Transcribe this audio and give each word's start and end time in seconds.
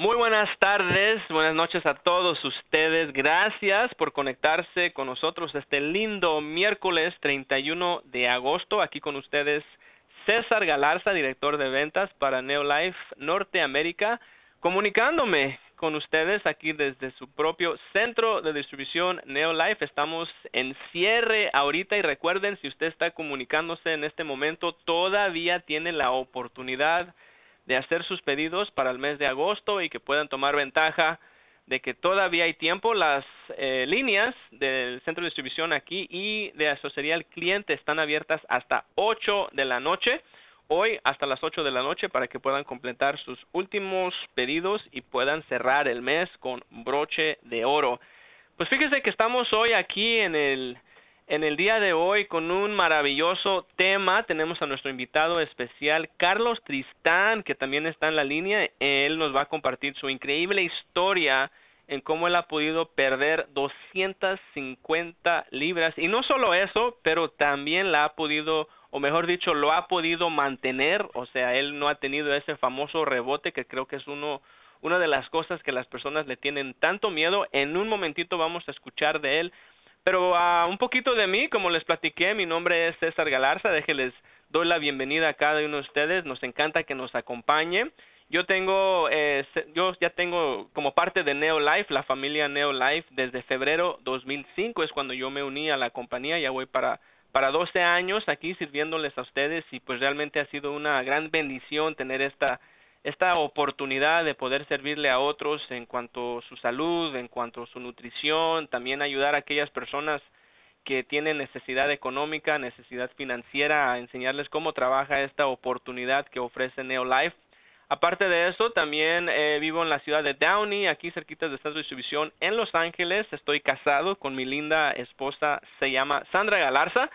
Muy 0.00 0.14
buenas 0.14 0.48
tardes, 0.60 1.20
buenas 1.28 1.56
noches 1.56 1.84
a 1.84 1.94
todos 1.94 2.38
ustedes. 2.44 3.12
Gracias 3.12 3.92
por 3.96 4.12
conectarse 4.12 4.92
con 4.92 5.08
nosotros 5.08 5.52
este 5.56 5.80
lindo 5.80 6.40
miércoles 6.40 7.12
31 7.18 8.02
de 8.04 8.28
agosto. 8.28 8.80
Aquí 8.80 9.00
con 9.00 9.16
ustedes 9.16 9.64
César 10.24 10.64
Galarza, 10.64 11.12
director 11.12 11.56
de 11.56 11.68
ventas 11.68 12.14
para 12.20 12.42
Neolife 12.42 12.96
Norteamérica, 13.16 14.20
comunicándome 14.60 15.58
con 15.74 15.96
ustedes 15.96 16.46
aquí 16.46 16.72
desde 16.72 17.10
su 17.18 17.34
propio 17.34 17.76
centro 17.92 18.40
de 18.40 18.52
distribución 18.52 19.20
Neolife. 19.26 19.84
Estamos 19.84 20.28
en 20.52 20.76
cierre 20.92 21.50
ahorita 21.52 21.96
y 21.96 22.02
recuerden, 22.02 22.56
si 22.58 22.68
usted 22.68 22.86
está 22.86 23.10
comunicándose 23.10 23.94
en 23.94 24.04
este 24.04 24.22
momento, 24.22 24.74
todavía 24.84 25.58
tiene 25.58 25.90
la 25.90 26.12
oportunidad 26.12 27.06
de 27.06 27.27
hacer 27.76 28.04
sus 28.04 28.22
pedidos 28.22 28.70
para 28.72 28.90
el 28.90 28.98
mes 28.98 29.18
de 29.18 29.26
agosto 29.26 29.80
y 29.80 29.90
que 29.90 30.00
puedan 30.00 30.28
tomar 30.28 30.56
ventaja 30.56 31.20
de 31.66 31.80
que 31.80 31.94
todavía 31.94 32.44
hay 32.44 32.54
tiempo. 32.54 32.94
Las 32.94 33.24
eh, 33.56 33.84
líneas 33.86 34.34
del 34.50 35.00
centro 35.02 35.22
de 35.22 35.28
distribución 35.28 35.72
aquí 35.72 36.06
y 36.10 36.50
de 36.52 36.70
asesoría 36.70 37.14
al 37.14 37.26
cliente 37.26 37.74
están 37.74 37.98
abiertas 37.98 38.40
hasta 38.48 38.84
8 38.94 39.50
de 39.52 39.64
la 39.64 39.80
noche. 39.80 40.22
Hoy 40.68 40.98
hasta 41.04 41.26
las 41.26 41.42
8 41.42 41.62
de 41.62 41.70
la 41.70 41.82
noche 41.82 42.08
para 42.08 42.28
que 42.28 42.40
puedan 42.40 42.64
completar 42.64 43.18
sus 43.18 43.38
últimos 43.52 44.14
pedidos 44.34 44.82
y 44.92 45.00
puedan 45.00 45.42
cerrar 45.44 45.88
el 45.88 46.02
mes 46.02 46.28
con 46.40 46.62
broche 46.70 47.38
de 47.42 47.64
oro. 47.64 48.00
Pues 48.56 48.68
fíjese 48.68 49.02
que 49.02 49.10
estamos 49.10 49.52
hoy 49.52 49.72
aquí 49.72 50.18
en 50.18 50.34
el 50.34 50.78
en 51.28 51.44
el 51.44 51.56
día 51.56 51.78
de 51.78 51.92
hoy, 51.92 52.24
con 52.26 52.50
un 52.50 52.74
maravilloso 52.74 53.66
tema, 53.76 54.22
tenemos 54.22 54.60
a 54.62 54.66
nuestro 54.66 54.90
invitado 54.90 55.40
especial, 55.40 56.08
Carlos 56.16 56.58
Tristán, 56.64 57.42
que 57.42 57.54
también 57.54 57.86
está 57.86 58.08
en 58.08 58.16
la 58.16 58.24
línea. 58.24 58.68
Él 58.80 59.18
nos 59.18 59.36
va 59.36 59.42
a 59.42 59.48
compartir 59.48 59.94
su 59.96 60.08
increíble 60.08 60.62
historia 60.62 61.50
en 61.86 62.00
cómo 62.00 62.28
él 62.28 62.34
ha 62.34 62.48
podido 62.48 62.86
perder 62.86 63.46
250 63.52 65.46
libras. 65.50 65.92
Y 65.98 66.08
no 66.08 66.22
solo 66.22 66.54
eso, 66.54 66.96
pero 67.02 67.28
también 67.28 67.92
la 67.92 68.04
ha 68.04 68.14
podido, 68.14 68.68
o 68.90 68.98
mejor 68.98 69.26
dicho, 69.26 69.52
lo 69.52 69.72
ha 69.72 69.86
podido 69.86 70.30
mantener. 70.30 71.06
O 71.12 71.26
sea, 71.26 71.54
él 71.54 71.78
no 71.78 71.88
ha 71.88 71.96
tenido 71.96 72.34
ese 72.34 72.56
famoso 72.56 73.04
rebote 73.04 73.52
que 73.52 73.66
creo 73.66 73.86
que 73.86 73.96
es 73.96 74.06
uno 74.06 74.40
una 74.80 74.98
de 74.98 75.08
las 75.08 75.28
cosas 75.30 75.62
que 75.62 75.72
las 75.72 75.86
personas 75.86 76.26
le 76.26 76.36
tienen 76.36 76.74
tanto 76.74 77.10
miedo. 77.10 77.46
En 77.52 77.76
un 77.76 77.88
momentito 77.88 78.38
vamos 78.38 78.66
a 78.68 78.70
escuchar 78.70 79.20
de 79.20 79.40
él 79.40 79.52
pero 80.04 80.32
uh, 80.32 80.68
un 80.68 80.78
poquito 80.78 81.14
de 81.14 81.26
mí, 81.26 81.48
como 81.48 81.70
les 81.70 81.84
platiqué, 81.84 82.34
mi 82.34 82.46
nombre 82.46 82.88
es 82.88 82.96
César 82.98 83.28
Galarza, 83.30 83.70
déjenles 83.70 84.14
doy 84.50 84.66
la 84.66 84.78
bienvenida 84.78 85.28
a 85.28 85.34
cada 85.34 85.60
uno 85.60 85.76
de 85.76 85.82
ustedes, 85.82 86.24
nos 86.24 86.42
encanta 86.42 86.84
que 86.84 86.94
nos 86.94 87.14
acompañe. 87.14 87.90
Yo 88.30 88.44
tengo, 88.44 89.08
eh, 89.10 89.46
yo 89.74 89.94
ya 90.00 90.10
tengo 90.10 90.68
como 90.74 90.92
parte 90.94 91.22
de 91.22 91.34
Neolife, 91.34 91.92
la 91.92 92.02
familia 92.02 92.48
Neolife, 92.48 93.08
desde 93.10 93.42
febrero 93.42 93.98
2005 94.02 94.82
es 94.82 94.92
cuando 94.92 95.14
yo 95.14 95.30
me 95.30 95.42
uní 95.42 95.70
a 95.70 95.76
la 95.76 95.90
compañía, 95.90 96.38
ya 96.38 96.50
voy 96.50 96.66
para 96.66 97.00
para 97.32 97.50
12 97.50 97.82
años 97.82 98.26
aquí 98.26 98.54
sirviéndoles 98.54 99.16
a 99.18 99.20
ustedes 99.20 99.62
y 99.70 99.80
pues 99.80 100.00
realmente 100.00 100.40
ha 100.40 100.46
sido 100.46 100.72
una 100.72 101.02
gran 101.02 101.30
bendición 101.30 101.94
tener 101.94 102.22
esta 102.22 102.58
esta 103.08 103.36
oportunidad 103.36 104.24
de 104.24 104.34
poder 104.34 104.66
servirle 104.66 105.10
a 105.10 105.18
otros 105.18 105.62
en 105.70 105.86
cuanto 105.86 106.38
a 106.38 106.42
su 106.42 106.56
salud, 106.56 107.16
en 107.16 107.28
cuanto 107.28 107.62
a 107.62 107.66
su 107.66 107.80
nutrición, 107.80 108.68
también 108.68 109.00
ayudar 109.00 109.34
a 109.34 109.38
aquellas 109.38 109.70
personas 109.70 110.20
que 110.84 111.04
tienen 111.04 111.38
necesidad 111.38 111.90
económica, 111.90 112.58
necesidad 112.58 113.10
financiera, 113.16 113.92
a 113.92 113.98
enseñarles 113.98 114.48
cómo 114.48 114.72
trabaja 114.72 115.22
esta 115.22 115.46
oportunidad 115.46 116.26
que 116.28 116.40
ofrece 116.40 116.84
Neolife. 116.84 117.36
Aparte 117.90 118.28
de 118.28 118.48
eso, 118.48 118.70
también 118.72 119.30
eh, 119.30 119.58
vivo 119.60 119.82
en 119.82 119.88
la 119.88 120.00
ciudad 120.00 120.22
de 120.22 120.34
Downey, 120.34 120.86
aquí 120.86 121.10
cerquita 121.10 121.46
de 121.48 121.56
Centro 121.56 121.72
de 121.72 121.78
Distribución 121.78 122.32
en 122.40 122.56
Los 122.58 122.74
Ángeles. 122.74 123.26
Estoy 123.32 123.60
casado 123.62 124.16
con 124.16 124.34
mi 124.34 124.44
linda 124.44 124.92
esposa, 124.92 125.62
se 125.78 125.90
llama 125.90 126.22
Sandra 126.30 126.58
Galarza. 126.58 127.10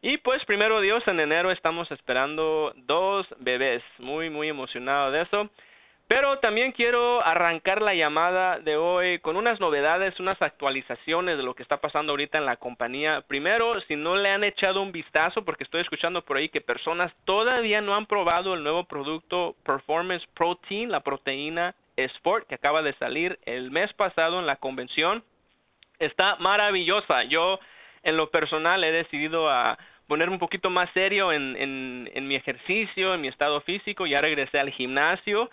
Y 0.00 0.18
pues 0.18 0.44
primero 0.44 0.80
Dios, 0.80 1.02
en 1.08 1.18
enero 1.18 1.50
estamos 1.50 1.90
esperando 1.90 2.72
dos 2.76 3.26
bebés. 3.38 3.82
Muy, 3.98 4.30
muy 4.30 4.48
emocionado 4.48 5.10
de 5.10 5.22
eso. 5.22 5.50
Pero 6.06 6.38
también 6.38 6.72
quiero 6.72 7.22
arrancar 7.22 7.82
la 7.82 7.94
llamada 7.94 8.60
de 8.60 8.78
hoy 8.78 9.18
con 9.18 9.36
unas 9.36 9.60
novedades, 9.60 10.18
unas 10.18 10.40
actualizaciones 10.40 11.36
de 11.36 11.42
lo 11.42 11.54
que 11.54 11.62
está 11.62 11.82
pasando 11.82 12.12
ahorita 12.12 12.38
en 12.38 12.46
la 12.46 12.56
compañía. 12.56 13.22
Primero, 13.28 13.78
si 13.82 13.94
no 13.94 14.16
le 14.16 14.30
han 14.30 14.42
echado 14.42 14.80
un 14.80 14.90
vistazo, 14.90 15.44
porque 15.44 15.64
estoy 15.64 15.82
escuchando 15.82 16.22
por 16.22 16.38
ahí 16.38 16.48
que 16.48 16.62
personas 16.62 17.12
todavía 17.26 17.82
no 17.82 17.94
han 17.94 18.06
probado 18.06 18.54
el 18.54 18.62
nuevo 18.62 18.84
producto 18.84 19.54
Performance 19.66 20.26
Protein, 20.34 20.90
la 20.90 21.00
proteína 21.00 21.74
Sport, 21.96 22.46
que 22.46 22.54
acaba 22.54 22.80
de 22.80 22.94
salir 22.94 23.38
el 23.44 23.70
mes 23.70 23.92
pasado 23.92 24.38
en 24.38 24.46
la 24.46 24.56
convención. 24.56 25.22
Está 25.98 26.36
maravillosa. 26.36 27.24
Yo 27.24 27.60
en 28.08 28.16
lo 28.16 28.30
personal 28.30 28.82
he 28.84 28.92
decidido 28.92 29.48
a 29.50 29.78
ponerme 30.06 30.34
un 30.34 30.40
poquito 30.40 30.70
más 30.70 30.90
serio 30.92 31.32
en, 31.32 31.56
en, 31.56 32.10
en 32.14 32.26
mi 32.26 32.34
ejercicio, 32.34 33.14
en 33.14 33.20
mi 33.20 33.28
estado 33.28 33.60
físico, 33.60 34.06
ya 34.06 34.20
regresé 34.20 34.58
al 34.58 34.70
gimnasio 34.70 35.50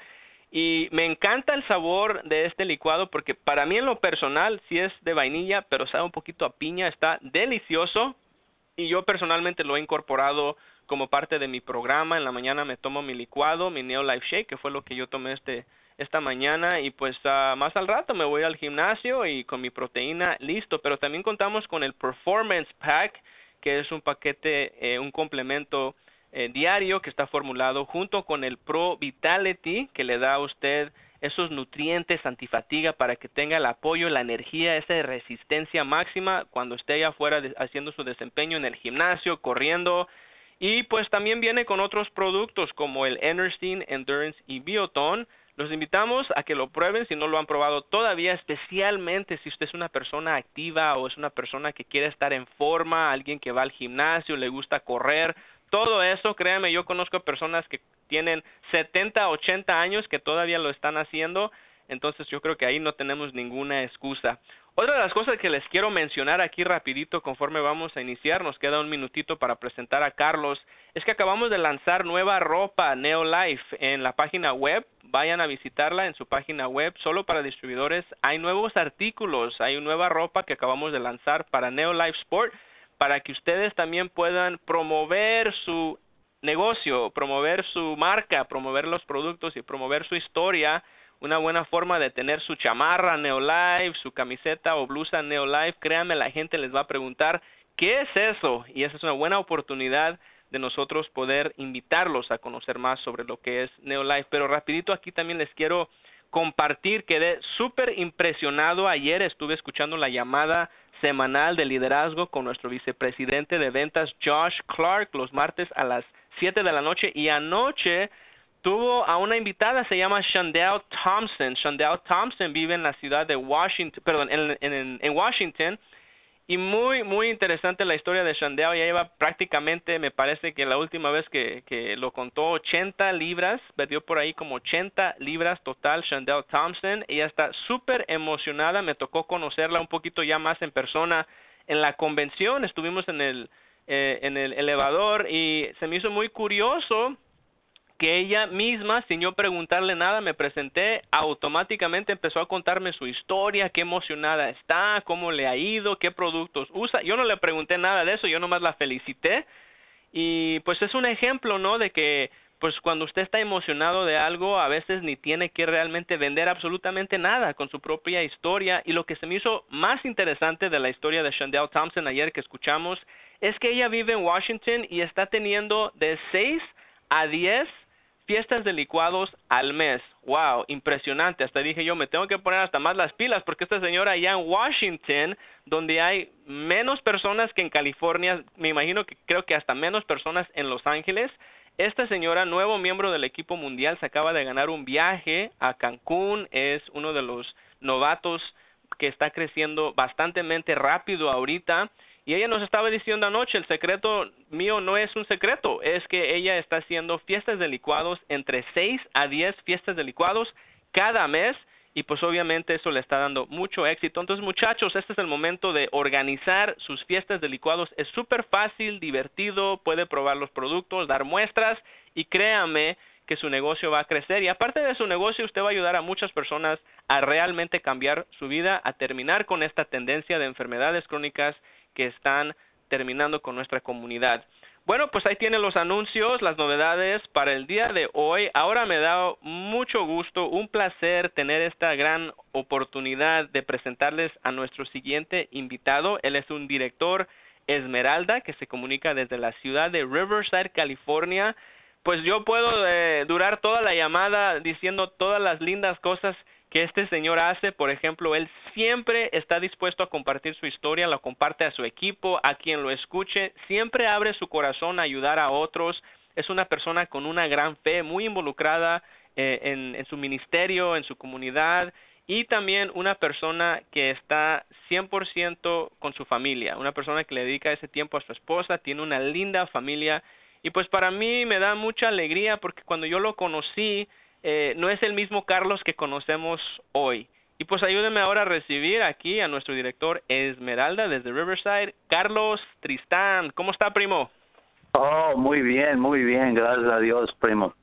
y 0.52 0.88
me 0.92 1.06
encanta 1.06 1.54
el 1.54 1.68
sabor 1.68 2.24
de 2.24 2.46
este 2.46 2.64
licuado 2.64 3.10
porque 3.10 3.36
para 3.36 3.66
mí 3.66 3.78
en 3.78 3.86
lo 3.86 4.00
personal 4.00 4.62
sí 4.70 4.80
es 4.80 4.94
de 5.02 5.14
vainilla, 5.14 5.64
pero 5.64 5.86
sabe 5.88 6.06
un 6.06 6.12
poquito 6.12 6.46
a 6.46 6.54
piña, 6.54 6.88
está 6.88 7.20
delicioso 7.22 8.16
y 8.78 8.88
yo 8.88 9.04
personalmente 9.04 9.64
lo 9.64 9.76
he 9.76 9.82
incorporado 9.82 10.56
como 10.86 11.10
parte 11.10 11.40
de 11.40 11.48
mi 11.48 11.62
programa. 11.62 12.18
En 12.18 12.24
la 12.24 12.32
mañana 12.32 12.64
me 12.64 12.78
tomo 12.78 13.02
mi 13.02 13.14
licuado, 13.14 13.70
mi 13.70 13.84
Neo 13.84 14.04
Life 14.04 14.26
Shake, 14.30 14.48
que 14.48 14.58
fue 14.58 14.72
lo 14.72 14.84
que 14.84 14.96
yo 14.96 15.08
tomé 15.08 15.34
este 15.34 15.66
esta 15.98 16.20
mañana 16.20 16.82
y 16.82 16.92
pues 16.92 17.16
uh, 17.24 17.56
más 17.56 17.76
al 17.76 17.88
rato 17.88 18.14
me 18.14 18.26
voy 18.26 18.44
al 18.44 18.58
gimnasio 18.58 19.26
y 19.26 19.44
con 19.46 19.62
mi 19.62 19.70
proteína 19.70 20.36
listo, 20.40 20.80
pero 20.80 20.98
también 20.98 21.24
contamos 21.24 21.68
con 21.68 21.84
el 21.84 21.94
Performance 21.94 22.72
Pack, 22.80 23.22
que 23.62 23.80
es 23.80 23.92
un 23.92 24.02
paquete, 24.02 24.74
eh, 24.80 25.00
un 25.00 25.12
complemento 25.12 25.96
eh, 26.32 26.50
diario 26.54 27.02
que 27.02 27.10
está 27.10 27.28
formulado 27.28 27.86
junto 27.86 28.24
con 28.26 28.44
el 28.44 28.58
Pro 28.58 28.98
Vitality 28.98 29.90
que 29.94 30.04
le 30.04 30.18
da 30.18 30.34
a 30.34 30.40
usted 30.40 30.92
esos 31.22 31.50
nutrientes 31.50 32.24
antifatiga 32.26 32.94
para 32.94 33.16
que 33.16 33.30
tenga 33.30 33.58
el 33.58 33.66
apoyo, 33.66 34.10
la 34.10 34.22
energía, 34.22 34.78
esa 34.78 35.02
resistencia 35.02 35.84
máxima 35.84 36.46
cuando 36.52 36.76
esté 36.76 36.94
allá 36.94 37.10
afuera 37.10 37.42
haciendo 37.58 37.92
su 37.94 38.04
desempeño 38.04 38.58
en 38.58 38.66
el 38.66 38.76
gimnasio, 38.76 39.42
corriendo. 39.42 40.08
Y 40.60 40.84
pues 40.84 41.10
también 41.10 41.42
viene 41.42 41.66
con 41.66 41.80
otros 41.80 42.10
productos 42.12 42.72
como 42.74 43.06
el 43.06 43.18
Enerstein 43.22 43.84
Endurance 43.88 44.38
y 44.46 44.60
Bioton 44.60 45.28
los 45.58 45.72
invitamos 45.72 46.28
a 46.36 46.44
que 46.44 46.56
lo 46.56 46.70
prueben 46.70 47.08
si 47.08 47.16
no 47.16 47.28
lo 47.28 47.38
han 47.38 47.46
probado 47.46 47.82
todavía, 47.84 48.34
especialmente 48.34 49.38
si 49.38 49.50
usted 49.50 49.68
es 49.68 49.74
una 49.74 49.90
persona 49.90 50.36
activa 50.36 50.98
o 50.98 51.08
es 51.08 51.16
una 51.18 51.30
persona 51.30 51.72
que 51.72 51.86
quiere 51.86 52.08
estar 52.08 52.34
en 52.34 52.46
forma, 52.58 53.12
alguien 53.12 53.40
que 53.40 53.52
va 53.52 53.62
al 53.62 53.72
gimnasio, 53.72 54.36
le 54.36 54.50
gusta 54.50 54.82
correr, 54.82 55.36
todo 55.70 56.04
eso, 56.04 56.36
créanme, 56.36 56.72
yo 56.72 56.86
conozco 56.86 57.20
personas 57.22 57.68
que 57.68 57.80
tienen 58.08 58.44
70, 58.72 59.30
80 59.30 59.82
años 59.82 60.08
que 60.08 60.20
todavía 60.20 60.60
lo 60.60 60.70
están 60.70 60.98
haciendo, 60.98 61.52
entonces 61.88 62.28
yo 62.28 62.42
creo 62.42 62.58
que 62.58 62.66
ahí 62.66 62.80
no 62.80 62.94
tenemos 62.94 63.34
ninguna 63.34 63.84
excusa. 63.84 64.40
Otra 64.78 64.96
de 64.96 65.00
las 65.00 65.14
cosas 65.14 65.40
que 65.40 65.50
les 65.50 65.66
quiero 65.70 65.90
mencionar 65.90 66.42
aquí 66.42 66.66
rapidito 66.66 67.22
conforme 67.22 67.62
vamos 67.62 67.96
a 67.96 68.02
iniciar, 68.02 68.44
nos 68.44 68.60
queda 68.60 68.82
un 68.82 68.90
minutito 68.90 69.38
para 69.38 69.56
presentar 69.56 70.04
a 70.04 70.12
Carlos, 70.12 70.60
es 70.94 71.06
que 71.06 71.12
acabamos 71.12 71.50
de 71.50 71.58
lanzar 71.58 72.04
nueva 72.04 72.42
ropa 72.42 72.94
Neolife 72.94 73.64
en 73.80 74.04
la 74.04 74.18
página 74.18 74.52
web, 74.52 74.86
vayan 75.04 75.40
a 75.40 75.48
visitarla 75.48 76.08
en 76.08 76.14
su 76.16 76.26
página 76.26 76.68
web, 76.68 76.94
solo 76.98 77.24
para 77.24 77.42
distribuidores, 77.42 78.04
hay 78.22 78.38
nuevos 78.38 78.76
artículos, 78.76 79.56
hay 79.62 79.80
nueva 79.80 80.10
ropa 80.10 80.44
que 80.44 80.52
acabamos 80.52 80.92
de 80.92 81.00
lanzar 81.00 81.46
para 81.46 81.72
Neolife 81.72 82.20
Sport, 82.24 82.54
para 82.98 83.22
que 83.22 83.32
ustedes 83.32 83.74
también 83.76 84.10
puedan 84.10 84.58
promover 84.58 85.54
su 85.64 85.98
negocio, 86.42 87.12
promover 87.12 87.64
su 87.68 87.96
marca, 87.96 88.44
promover 88.44 88.88
los 88.88 89.06
productos 89.06 89.56
y 89.56 89.62
promover 89.62 90.06
su 90.06 90.16
historia 90.16 90.84
una 91.20 91.38
buena 91.38 91.66
forma 91.66 92.00
de 92.00 92.10
tener 92.10 92.42
su 92.42 92.56
chamarra 92.56 93.18
Neolife, 93.18 93.98
su 94.02 94.12
camiseta 94.12 94.76
o 94.76 94.88
blusa 94.88 95.22
Neolife. 95.22 95.80
Créanme, 95.80 96.16
la 96.16 96.32
gente 96.32 96.58
les 96.58 96.74
va 96.74 96.82
a 96.82 96.88
preguntar 96.88 97.42
qué 97.78 98.02
es 98.02 98.10
eso 98.16 98.66
y 98.74 98.84
esa 98.84 98.98
es 98.98 99.04
una 99.04 99.14
buena 99.14 99.40
oportunidad 99.40 100.20
de 100.52 100.60
nosotros 100.60 101.10
poder 101.10 101.54
invitarlos 101.58 102.30
a 102.32 102.38
conocer 102.38 102.78
más 102.78 103.00
sobre 103.02 103.24
lo 103.24 103.38
que 103.38 103.64
es 103.64 103.72
Neolife. 103.80 104.28
Pero 104.30 104.48
rapidito 104.48 104.94
aquí 104.94 105.12
también 105.12 105.38
les 105.38 105.54
quiero 105.56 105.90
compartir, 106.30 107.06
quedé 107.06 107.40
súper 107.58 107.98
impresionado. 107.98 108.88
Ayer 108.88 109.22
estuve 109.22 109.54
escuchando 109.54 109.98
la 109.98 110.10
llamada 110.10 110.70
semanal 111.02 111.56
de 111.56 111.66
liderazgo 111.66 112.28
con 112.28 112.46
nuestro 112.46 112.70
vicepresidente 112.70 113.58
de 113.58 113.70
ventas 113.70 114.14
Josh 114.24 114.56
Clark 114.68 115.10
los 115.14 115.34
martes 115.34 115.68
a 115.76 115.84
las 115.84 116.06
7 116.40 116.64
de 116.64 116.72
la 116.72 116.82
noche 116.82 117.12
y 117.14 117.30
anoche 117.30 118.10
tuvo 118.66 119.06
a 119.06 119.18
una 119.18 119.38
invitada, 119.38 119.88
se 119.88 119.96
llama 119.96 120.22
Shandell 120.22 120.82
Thompson. 121.04 121.54
Shandell 121.54 122.00
Thompson 122.08 122.52
vive 122.52 122.74
en 122.74 122.82
la 122.82 122.94
ciudad 122.94 123.28
de 123.28 123.36
Washington, 123.36 124.02
perdón, 124.04 124.28
en, 124.32 125.12
Washington. 125.16 125.78
y 126.48 126.58
muy, 126.58 127.04
muy 127.04 127.30
interesante 127.30 127.86
la 127.86 127.94
historia 127.94 128.24
de 128.24 128.34
Shandell. 128.34 128.76
Ya 128.76 128.86
lleva 128.86 129.10
prácticamente, 129.20 130.00
me 130.00 130.10
parece 130.10 130.56
que 130.56 130.66
la 130.66 130.80
última 130.80 131.12
vez 131.12 131.30
que, 131.30 131.62
que 131.68 131.96
lo 131.96 132.10
contó, 132.10 132.50
80 132.54 133.14
libras. 133.14 133.62
Perdió 133.76 134.02
por 134.02 134.18
ahí 134.18 134.34
como 134.34 134.56
80 134.56 135.18
libras 135.20 135.62
total 135.62 136.02
Shandell 136.02 136.44
Thompson. 136.50 137.06
Ella 137.08 137.28
está 137.28 137.52
súper 137.68 138.04
emocionada. 138.08 138.82
Me 138.82 138.96
tocó 138.96 139.28
conocerla 139.28 139.80
un 139.80 139.88
poquito 139.88 140.24
ya 140.24 140.40
más 140.40 140.60
en 140.64 140.72
persona 140.72 141.28
en 141.68 141.82
la 141.82 141.94
convención. 141.94 142.66
Estuvimos 142.66 143.08
en 143.10 143.22
el, 143.22 143.50
eh, 143.86 144.18
en 144.24 144.38
el 144.38 144.54
elevador 144.54 145.30
y 145.30 145.70
se 145.80 145.86
me 145.86 145.98
hizo 145.98 146.10
muy 146.10 146.30
curioso 146.30 147.16
que 147.98 148.18
ella 148.18 148.48
misma, 148.48 149.02
sin 149.04 149.22
yo 149.22 149.34
preguntarle 149.34 149.96
nada, 149.96 150.20
me 150.22 150.34
presenté, 150.34 151.02
automáticamente 151.12 152.12
empezó 152.12 152.40
a 152.40 152.48
contarme 152.48 152.92
su 152.94 153.08
historia, 153.08 153.70
qué 153.70 153.82
emocionada 153.82 154.50
está, 154.50 155.02
cómo 155.06 155.32
le 155.32 155.48
ha 155.48 155.56
ido, 155.56 155.98
qué 155.98 156.12
productos 156.12 156.68
usa. 156.74 157.02
Yo 157.04 157.16
no 157.16 157.24
le 157.24 157.38
pregunté 157.38 157.78
nada 157.78 158.04
de 158.04 158.14
eso, 158.14 158.28
yo 158.28 158.40
nomás 158.40 158.62
la 158.62 158.74
felicité. 158.74 159.46
Y 160.12 160.60
pues 160.62 160.82
es 160.82 160.94
un 160.94 161.06
ejemplo, 161.06 161.58
¿no? 161.58 161.78
De 161.78 161.92
que 161.92 162.32
pues 162.60 162.80
cuando 162.82 163.06
usted 163.06 163.22
está 163.22 163.40
emocionado 163.40 164.06
de 164.06 164.18
algo, 164.18 164.60
a 164.60 164.68
veces 164.68 165.04
ni 165.04 165.18
tiene 165.18 165.50
que 165.50 165.66
realmente 165.66 166.18
vender 166.18 166.48
absolutamente 166.48 167.18
nada 167.18 167.54
con 167.54 167.70
su 167.70 167.80
propia 167.80 168.24
historia. 168.24 168.82
Y 168.86 168.94
lo 168.94 169.04
que 169.06 169.16
se 169.18 169.28
me 169.28 169.36
hizo 169.36 169.66
más 169.70 170.04
interesante 170.06 170.70
de 170.70 170.80
la 170.80 170.90
historia 170.90 171.22
de 171.22 171.32
Chandel 171.32 171.70
Thompson 171.70 172.08
ayer 172.08 172.32
que 172.32 172.40
escuchamos 172.40 172.98
es 173.42 173.58
que 173.60 173.72
ella 173.72 173.88
vive 173.90 174.14
en 174.14 174.24
Washington 174.24 174.88
y 174.90 175.02
está 175.02 175.28
teniendo 175.28 175.92
de 175.96 176.18
6 176.32 176.62
a 177.10 177.28
10 177.28 177.68
fiestas 178.26 178.64
de 178.64 178.74
licuados 178.74 179.30
al 179.50 179.74
mes. 179.74 180.02
Wow, 180.26 180.66
impresionante. 180.68 181.44
Hasta 181.44 181.60
dije 181.60 181.84
yo, 181.84 181.96
me 181.96 182.08
tengo 182.08 182.28
que 182.28 182.40
poner 182.40 182.62
hasta 182.62 182.80
más 182.80 182.96
las 182.96 183.14
pilas 183.14 183.44
porque 183.44 183.64
esta 183.64 183.80
señora 183.80 184.12
allá 184.12 184.32
en 184.32 184.50
Washington, 184.50 185.38
donde 185.66 186.02
hay 186.02 186.30
menos 186.46 187.02
personas 187.02 187.52
que 187.54 187.62
en 187.62 187.70
California, 187.70 188.44
me 188.58 188.70
imagino 188.70 189.06
que 189.06 189.18
creo 189.26 189.44
que 189.44 189.56
hasta 189.56 189.74
menos 189.74 190.04
personas 190.06 190.48
en 190.56 190.70
Los 190.70 190.86
Ángeles, 190.88 191.32
esta 191.78 192.08
señora, 192.08 192.46
nuevo 192.46 192.78
miembro 192.78 193.12
del 193.12 193.26
equipo 193.26 193.58
mundial, 193.58 193.98
se 194.00 194.06
acaba 194.06 194.32
de 194.34 194.46
ganar 194.46 194.70
un 194.70 194.86
viaje 194.86 195.52
a 195.60 195.74
Cancún, 195.74 196.48
es 196.52 196.82
uno 196.94 197.12
de 197.12 197.22
los 197.22 197.54
novatos 197.82 198.42
que 198.98 199.08
está 199.08 199.32
creciendo 199.32 199.94
bastante 199.94 200.42
rápido 200.76 201.30
ahorita 201.30 201.90
y 202.26 202.34
ella 202.34 202.48
nos 202.48 202.64
estaba 202.64 202.90
diciendo 202.90 203.28
anoche, 203.28 203.58
el 203.58 203.68
secreto 203.68 204.32
mío 204.50 204.82
no 204.82 204.98
es 204.98 205.16
un 205.16 205.28
secreto, 205.28 205.84
es 205.84 206.06
que 206.08 206.36
ella 206.36 206.58
está 206.58 206.78
haciendo 206.78 207.20
fiestas 207.20 207.60
de 207.60 207.68
licuados 207.68 208.20
entre 208.30 208.66
6 208.74 209.00
a 209.14 209.28
10 209.28 209.56
fiestas 209.64 209.96
de 209.96 210.04
licuados 210.04 210.52
cada 210.92 211.28
mes 211.28 211.56
y 211.94 212.04
pues 212.04 212.22
obviamente 212.24 212.76
eso 212.76 212.90
le 212.92 213.00
está 213.00 213.20
dando 213.20 213.46
mucho 213.46 213.86
éxito. 213.86 214.20
Entonces 214.20 214.44
muchachos, 214.44 214.96
este 214.96 215.14
es 215.14 215.20
el 215.20 215.28
momento 215.28 215.72
de 215.72 215.88
organizar 215.92 216.76
sus 216.80 217.04
fiestas 217.06 217.40
de 217.42 217.48
licuados. 217.48 217.90
Es 217.96 218.08
súper 218.10 218.44
fácil, 218.46 219.00
divertido, 219.00 219.78
puede 219.84 220.06
probar 220.06 220.36
los 220.36 220.50
productos, 220.50 221.08
dar 221.08 221.24
muestras 221.24 221.80
y 222.16 222.26
créame 222.26 222.98
que 223.28 223.38
su 223.38 223.50
negocio 223.50 223.92
va 223.92 224.00
a 224.00 224.06
crecer 224.06 224.44
y 224.44 224.48
aparte 224.50 224.80
de 224.80 224.96
su 224.96 225.08
negocio 225.08 225.46
usted 225.46 225.62
va 225.62 225.68
a 225.68 225.72
ayudar 225.72 225.96
a 225.96 226.02
muchas 226.02 226.32
personas 226.32 226.80
a 227.08 227.22
realmente 227.22 227.82
cambiar 227.82 228.26
su 228.40 228.48
vida, 228.48 228.82
a 228.84 228.94
terminar 228.94 229.46
con 229.46 229.64
esta 229.64 229.86
tendencia 229.86 230.38
de 230.38 230.46
enfermedades 230.46 231.08
crónicas 231.08 231.56
que 231.96 232.06
están 232.08 232.54
terminando 232.88 233.42
con 233.42 233.56
nuestra 233.56 233.82
comunidad. 233.82 234.46
Bueno, 234.86 235.08
pues 235.08 235.26
ahí 235.26 235.36
tienen 235.38 235.64
los 235.64 235.76
anuncios, 235.76 236.44
las 236.44 236.60
novedades 236.60 237.20
para 237.30 237.54
el 237.54 237.66
día 237.66 237.88
de 237.88 238.08
hoy. 238.14 238.52
Ahora 238.54 238.86
me 238.86 239.00
da 239.00 239.34
mucho 239.42 240.06
gusto, 240.06 240.46
un 240.46 240.68
placer 240.68 241.32
tener 241.32 241.64
esta 241.64 241.96
gran 241.96 242.32
oportunidad 242.52 243.50
de 243.50 243.64
presentarles 243.64 244.32
a 244.44 244.52
nuestro 244.52 244.86
siguiente 244.86 245.48
invitado. 245.50 246.20
Él 246.22 246.36
es 246.36 246.48
un 246.52 246.68
director 246.68 247.28
Esmeralda 247.66 248.42
que 248.42 248.54
se 248.54 248.68
comunica 248.68 249.16
desde 249.16 249.40
la 249.40 249.54
ciudad 249.54 249.90
de 249.90 250.06
Riverside, 250.06 250.70
California. 250.70 251.56
Pues 252.04 252.22
yo 252.24 252.46
puedo 252.46 252.88
eh, 252.88 253.26
durar 253.28 253.62
toda 253.62 253.82
la 253.82 253.96
llamada 253.96 254.60
diciendo 254.60 255.10
todas 255.10 255.42
las 255.42 255.60
lindas 255.62 256.00
cosas 256.02 256.38
que 256.76 256.84
este 256.84 257.08
señor 257.08 257.40
hace, 257.40 257.72
por 257.72 257.90
ejemplo, 257.90 258.36
él 258.36 258.50
siempre 258.74 259.30
está 259.32 259.62
dispuesto 259.62 260.04
a 260.04 260.10
compartir 260.10 260.56
su 260.56 260.66
historia, 260.66 261.08
la 261.08 261.20
comparte 261.20 261.64
a 261.64 261.72
su 261.72 261.86
equipo, 261.86 262.38
a 262.44 262.56
quien 262.56 262.84
lo 262.84 262.92
escuche, 262.92 263.54
siempre 263.68 264.08
abre 264.08 264.34
su 264.34 264.50
corazón 264.50 265.00
a 265.00 265.04
ayudar 265.04 265.40
a 265.40 265.52
otros, 265.52 266.04
es 266.36 266.50
una 266.50 266.66
persona 266.66 267.06
con 267.06 267.26
una 267.26 267.48
gran 267.48 267.78
fe, 267.78 268.04
muy 268.04 268.26
involucrada 268.26 269.02
eh, 269.38 269.62
en, 269.64 269.96
en 269.96 270.06
su 270.08 270.18
ministerio, 270.18 270.98
en 270.98 271.06
su 271.06 271.16
comunidad 271.16 271.94
y 272.28 272.44
también 272.44 272.92
una 272.94 273.16
persona 273.16 273.82
que 273.94 274.12
está 274.12 274.66
100% 274.90 275.92
con 275.98 276.14
su 276.14 276.26
familia, 276.26 276.78
una 276.78 276.92
persona 276.92 277.24
que 277.24 277.36
le 277.36 277.46
dedica 277.46 277.72
ese 277.72 277.88
tiempo 277.88 278.18
a 278.18 278.22
su 278.22 278.34
esposa, 278.34 278.80
tiene 278.80 279.02
una 279.02 279.22
linda 279.22 279.66
familia. 279.68 280.22
Y 280.62 280.72
pues 280.72 280.90
para 280.90 281.10
mí 281.10 281.46
me 281.46 281.58
da 281.58 281.74
mucha 281.76 282.10
alegría 282.10 282.58
porque 282.58 282.82
cuando 282.84 283.06
yo 283.06 283.20
lo 283.20 283.38
conocí, 283.38 284.10
eh, 284.48 284.76
no 284.78 284.92
es 284.92 285.02
el 285.02 285.14
mismo 285.14 285.44
Carlos 285.44 285.82
que 285.84 285.96
conocemos 285.96 286.62
hoy. 286.92 287.28
Y 287.58 287.64
pues 287.64 287.82
ayúdenme 287.82 288.20
ahora 288.20 288.44
a 288.44 288.46
recibir 288.46 289.02
aquí 289.02 289.40
a 289.40 289.48
nuestro 289.48 289.74
director 289.74 290.22
Esmeralda 290.28 291.08
desde 291.08 291.32
Riverside, 291.32 291.96
Carlos 292.10 292.62
Tristán. 292.80 293.50
¿Cómo 293.56 293.72
está, 293.72 293.90
primo? 293.90 294.30
Oh, 294.92 295.34
muy 295.36 295.62
bien, 295.64 296.00
muy 296.00 296.24
bien, 296.24 296.54
gracias 296.54 296.92
a 296.92 297.00
Dios, 297.00 297.36
primo. 297.40 297.74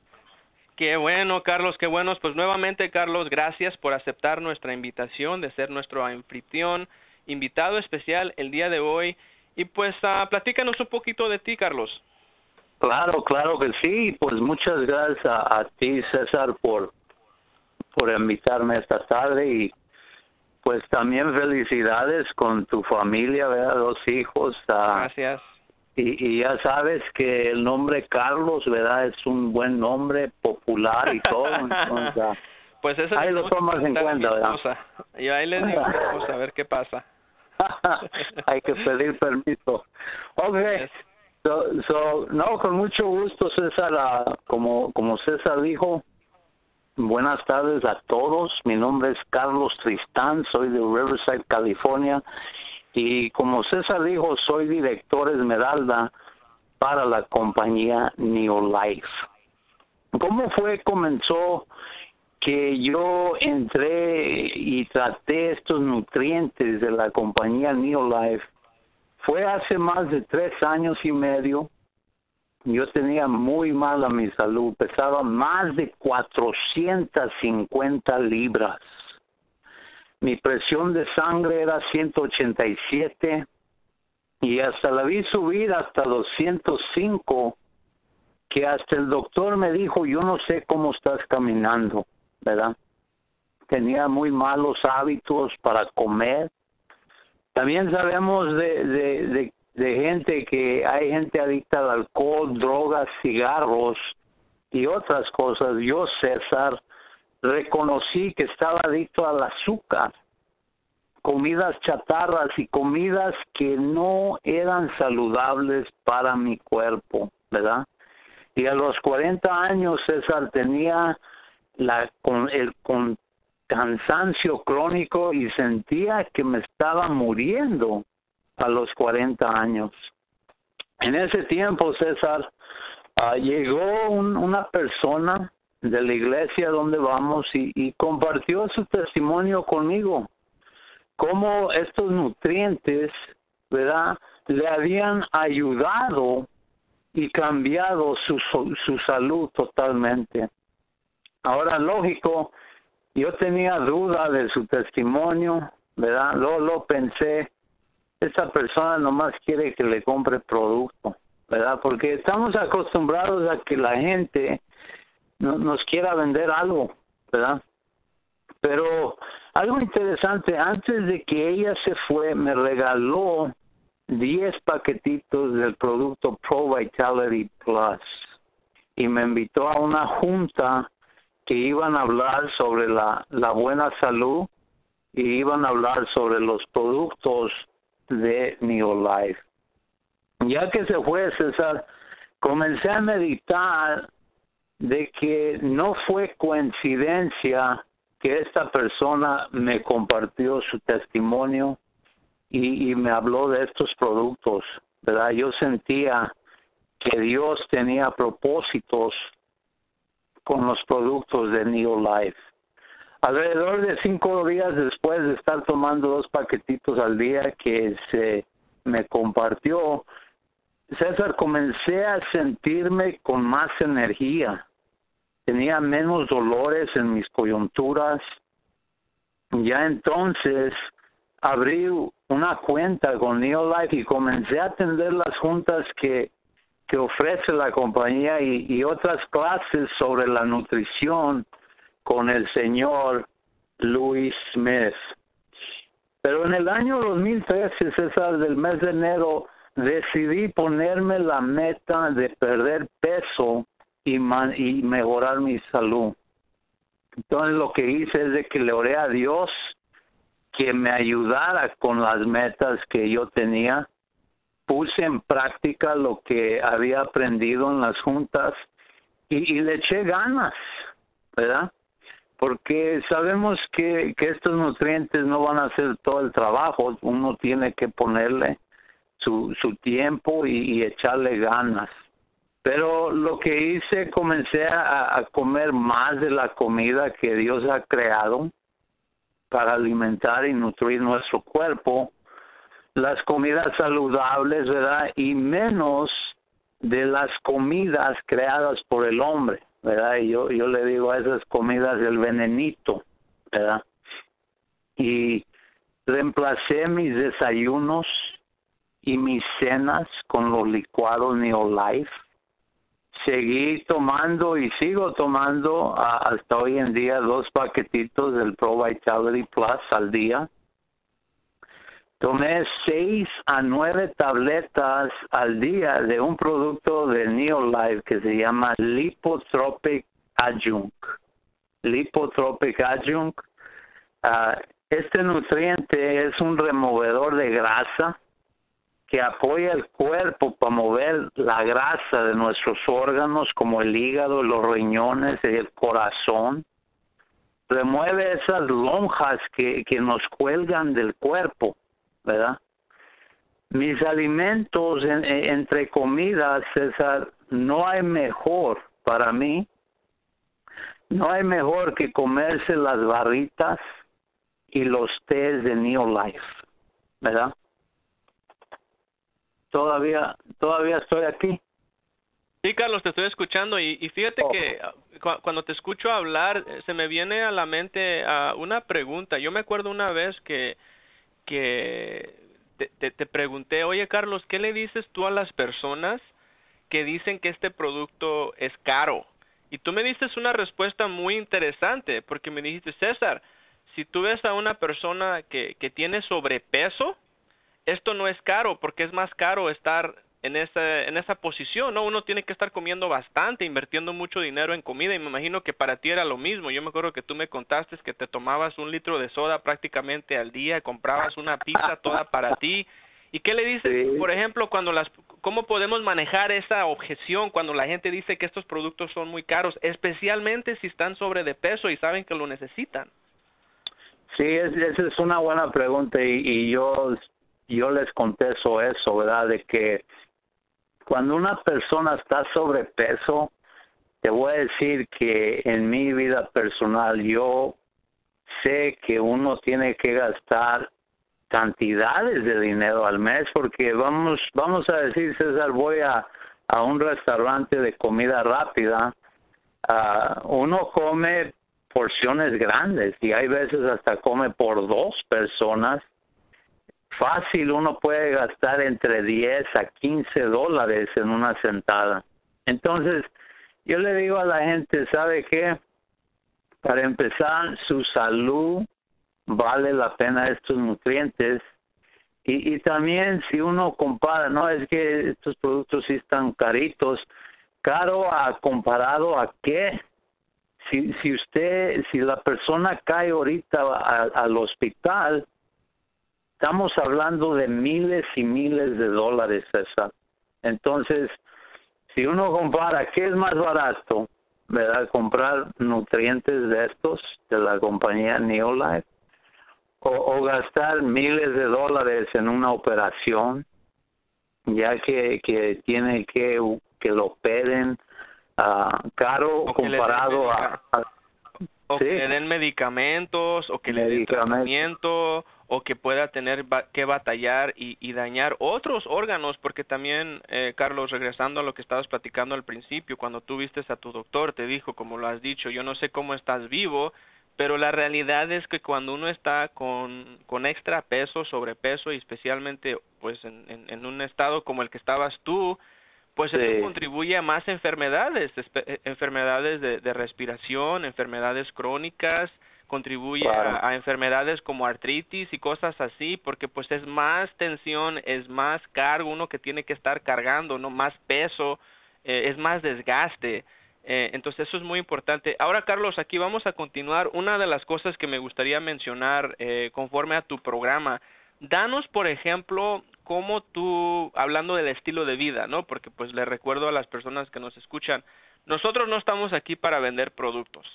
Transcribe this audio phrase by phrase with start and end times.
[0.77, 2.15] Qué bueno, Carlos, qué bueno.
[2.21, 6.87] Pues nuevamente, Carlos, gracias por aceptar nuestra invitación de ser nuestro anfitrión,
[7.27, 9.17] invitado especial el día de hoy.
[9.57, 11.91] Y pues uh, platícanos un poquito de ti, Carlos.
[12.83, 14.11] Claro, claro que sí.
[14.19, 16.91] Pues muchas gracias a, ti, César, por,
[17.95, 19.71] por invitarme esta tarde y
[20.63, 23.75] pues también felicidades con tu familia, ¿verdad?
[23.75, 24.53] Dos hijos.
[24.67, 25.41] Gracias.
[25.95, 29.07] Y, y ya sabes que el nombre Carlos, ¿verdad?
[29.07, 31.55] Es un buen nombre, popular y todo.
[31.55, 32.37] Entonces,
[32.81, 34.77] pues eso ahí lo tomas en cuenta, ¿verdad?
[35.17, 35.81] Y ahí les digo,
[36.27, 37.05] a ver qué pasa.
[38.45, 39.85] Hay que pedir permiso.
[40.35, 40.57] Ok.
[41.43, 44.39] So, so, no, con mucho gusto, César.
[44.47, 46.01] Como, como César dijo,
[46.95, 48.49] buenas tardes a todos.
[48.63, 52.23] Mi nombre es Carlos Tristán, soy de Riverside, California.
[52.93, 56.13] Y como César dijo, soy director Esmeralda
[56.79, 59.07] para la compañía Neolife.
[60.17, 61.67] ¿Cómo fue, comenzó
[62.39, 68.52] que yo entré y traté estos nutrientes de la compañía Neolife
[69.23, 71.69] fue hace más de tres años y medio.
[72.65, 78.79] Yo tenía muy mala mi salud, pesaba más de 450 libras.
[80.21, 83.45] Mi presión de sangre era 187
[84.41, 87.57] y hasta la vi subir hasta 205
[88.49, 92.05] que hasta el doctor me dijo, yo no sé cómo estás caminando,
[92.41, 92.77] ¿verdad?
[93.67, 96.51] Tenía muy malos hábitos para comer,
[97.53, 103.97] también sabemos de, de, de, gente que hay gente adicta al alcohol, drogas, cigarros
[104.71, 105.77] y otras cosas.
[105.79, 106.81] Yo, César,
[107.41, 110.13] reconocí que estaba adicto al azúcar,
[111.21, 117.85] comidas chatarras y comidas que no eran saludables para mi cuerpo, ¿verdad?
[118.55, 121.17] Y a los 40 años, César, tenía
[121.75, 122.09] la,
[122.51, 123.17] el, con,
[123.67, 128.03] cansancio crónico y sentía que me estaba muriendo.
[128.57, 129.91] a los 40 años.
[130.99, 132.47] En ese tiempo, César,
[133.15, 135.51] ah, llegó una persona
[135.81, 140.29] de la iglesia donde vamos y, y compartió su testimonio conmigo,
[141.15, 143.11] cómo estos nutrientes,
[143.69, 144.17] ¿verdad?,
[144.47, 146.47] le habían ayudado
[147.13, 148.37] y cambiado su,
[148.85, 150.49] su salud totalmente.
[151.43, 152.51] Ahora, lógico,
[153.15, 156.35] yo tenía duda de su testimonio, ¿verdad?
[156.35, 157.51] Luego lo pensé,
[158.19, 161.15] esta persona nomás quiere que le compre producto,
[161.49, 161.79] ¿verdad?
[161.81, 164.61] Porque estamos acostumbrados a que la gente
[165.39, 166.93] no, nos quiera vender algo,
[167.31, 167.61] ¿verdad?
[168.61, 169.17] Pero
[169.53, 173.53] algo interesante, antes de que ella se fue, me regaló
[174.07, 177.99] 10 paquetitos del producto Pro Vitality Plus
[178.95, 180.89] y me invitó a una junta
[181.45, 184.47] que iban a hablar sobre la, la buena salud
[185.13, 187.51] y iban a hablar sobre los productos
[188.09, 189.39] de Neolife.
[190.47, 191.85] Ya que se fue César,
[192.39, 194.09] comencé a meditar
[194.79, 197.85] de que no fue coincidencia
[198.19, 201.77] que esta persona me compartió su testimonio
[202.49, 204.63] y, y me habló de estos productos,
[205.01, 205.31] ¿verdad?
[205.31, 206.33] Yo sentía
[206.99, 209.13] que Dios tenía propósitos
[210.43, 212.37] con los productos de Neolife.
[213.21, 218.45] Alrededor de cinco días después de estar tomando dos paquetitos al día que se
[218.83, 220.03] me compartió,
[220.99, 224.65] César, comencé a sentirme con más energía.
[225.45, 228.21] Tenía menos dolores en mis coyunturas.
[229.51, 230.73] Ya entonces
[231.41, 231.87] abrí
[232.27, 236.31] una cuenta con Neolife y comencé a atender las juntas que
[236.93, 241.43] que ofrece la compañía y, otras clases sobre la nutrición
[242.03, 243.27] con el señor
[243.79, 244.93] Louis Smith.
[246.21, 252.29] Pero en el año 2013, César, del mes de enero, decidí ponerme la meta de
[252.29, 253.65] perder peso
[254.03, 256.13] y, y mejorar mi salud.
[257.17, 259.49] Entonces lo que hice es de que le oré a Dios
[260.51, 263.89] que me ayudara con las metas que yo tenía
[264.65, 268.53] puse en práctica lo que había aprendido en las juntas
[269.29, 270.53] y, le eché ganas,
[271.35, 271.71] ¿verdad?
[272.37, 277.73] Porque sabemos que, que estos nutrientes no van a hacer todo el trabajo, uno tiene
[277.73, 278.59] que ponerle
[279.17, 281.89] su, su tiempo y, echarle ganas.
[282.61, 287.81] Pero lo que hice, comencé a, a comer más de la comida que Dios ha
[287.81, 288.49] creado
[289.49, 292.11] para alimentar y nutrir nuestro cuerpo
[292.95, 295.11] las comidas saludables, ¿verdad?
[295.15, 296.09] Y menos
[296.79, 300.17] de las comidas creadas por el hombre, ¿verdad?
[300.17, 303.03] Y yo, yo le digo a esas comidas el venenito,
[303.51, 303.83] ¿verdad?
[304.95, 305.43] Y
[306.05, 308.05] reemplacé mis desayunos
[309.01, 312.11] y mis cenas con los licuados Neolife.
[313.25, 319.79] Seguí tomando y sigo tomando hasta hoy en día dos paquetitos del Pro Vitality Plus
[319.91, 320.49] al día
[322.23, 328.73] Tomé seis a nueve tabletas al día de un producto de Neolife que se llama
[328.77, 330.05] Lipotropic
[330.37, 330.95] Adjunct.
[331.81, 333.37] Lipotropic Adjunct.
[334.23, 334.57] Uh,
[334.89, 338.17] este nutriente es un removedor de grasa
[339.05, 344.63] que apoya el cuerpo para mover la grasa de nuestros órganos como el hígado, los
[344.73, 346.63] riñones y el corazón.
[347.67, 351.75] Remueve esas lonjas que, que nos cuelgan del cuerpo
[352.23, 352.59] ¿verdad?
[353.69, 359.67] Mis alimentos, entre comidas, César, no hay mejor para mí,
[361.09, 363.79] no hay mejor que comerse las barritas
[364.69, 366.39] y los tés de Neolife,
[367.21, 367.53] ¿verdad?
[369.69, 371.59] Todavía, todavía estoy aquí.
[372.63, 374.49] Sí, Carlos, te estoy escuchando y, fíjate oh.
[374.49, 378.81] que ah, cuando te escucho hablar eh, se me viene a la mente uh, una
[378.81, 379.37] pregunta.
[379.37, 380.77] Yo me acuerdo una vez que
[381.45, 382.35] que
[382.99, 386.21] te, te, pregunté, oye Carlos, ¿qué le dices tú a las personas
[386.89, 389.25] que dicen que este producto es caro?
[389.69, 393.41] Y tú me diste una respuesta muy interesante, porque me dijiste, César,
[393.95, 397.17] si tú ves a una persona que, que tiene sobrepeso,
[397.85, 402.03] esto no es caro, porque es más caro estar en esa, en esa posición, ¿no?
[402.03, 405.71] Uno tiene que estar comiendo bastante, invirtiendo mucho dinero en comida y me imagino que
[405.71, 406.69] para ti era lo mismo.
[406.69, 410.37] Yo me acuerdo que tú me contaste que te tomabas un litro de soda prácticamente
[410.37, 412.85] al día, comprabas una pizza toda para ti.
[413.31, 415.09] ¿Y qué le dices, por ejemplo, cuando las,
[415.41, 419.79] cómo podemos manejar esa objeción cuando la gente dice que estos productos son muy caros,
[419.81, 423.07] especialmente si están sobre de peso y saben que lo necesitan?
[424.35, 427.15] Sí, esa es una buena pregunta y, y yo
[427.67, 429.47] yo les contesto eso, ¿verdad?
[429.47, 430.05] De que
[431.05, 433.51] cuando una persona está sobrepeso,
[434.21, 437.75] te voy a decir que en mi vida personal yo
[438.63, 440.89] sé que uno tiene que gastar
[441.49, 446.25] cantidades de dinero al mes porque vamos vamos a decir César voy a,
[446.67, 449.13] a un restaurante de comida rápida
[449.87, 451.53] uh, uno come
[451.93, 456.01] porciones grandes y hay veces hasta come por dos personas
[457.17, 462.23] fácil uno puede gastar entre 10 a 15 dólares en una sentada
[462.65, 463.23] entonces
[463.85, 465.77] yo le digo a la gente sabe qué
[466.83, 468.83] para empezar, su salud
[469.45, 471.61] vale la pena estos nutrientes.
[472.43, 477.21] Y, y también si uno compara, no es que estos productos sí están caritos,
[477.81, 479.99] caro a comparado a qué.
[480.91, 485.47] Si, si usted, si la persona cae ahorita al hospital,
[486.63, 490.11] estamos hablando de miles y miles de dólares, César.
[490.61, 491.29] Entonces,
[492.15, 494.29] si uno compara, ¿qué es más barato?
[494.69, 495.09] ¿verdad?
[495.09, 499.03] Comprar nutrientes de estos de la compañía Neolife
[499.99, 503.65] o, o gastar miles de dólares en una operación
[504.65, 506.57] ya que, que tiene que
[506.97, 507.97] que lo operen
[508.57, 510.81] uh, caro comparado a,
[511.87, 517.05] o que le den medicamentos o que le den tratamiento o que pueda tener que
[517.05, 522.07] batallar y, y, dañar otros órganos, porque también, eh, Carlos, regresando a lo que estabas
[522.07, 525.69] platicando al principio, cuando tú vistes a tu doctor, te dijo, como lo has dicho,
[525.69, 527.13] yo no sé cómo estás vivo,
[527.55, 532.97] pero la realidad es que cuando uno está con, con extra peso, sobrepeso, y especialmente
[533.21, 535.77] pues en, en, en un estado como el que estabas tú,
[536.35, 542.49] pues eso contribuye a más enfermedades, eh, enfermedades de, de respiración, enfermedades crónicas,
[542.87, 548.81] contribuye a, enfermedades como artritis y cosas así, porque pues es más tensión, es más
[548.91, 551.79] cargo, uno que tiene que estar cargando, no más peso,
[552.23, 553.65] eh, es más desgaste.
[554.05, 555.55] Eh, entonces eso es muy importante.
[555.59, 557.29] Ahora, Carlos, aquí vamos a continuar.
[557.33, 561.21] Una de las cosas que me gustaría mencionar eh, conforme a tu programa,
[561.61, 565.83] danos, por ejemplo, cómo tú, hablando del estilo de vida, ¿no?
[565.83, 568.23] Porque pues le recuerdo a las personas que nos escuchan,
[568.65, 570.85] nosotros no estamos aquí para vender productos.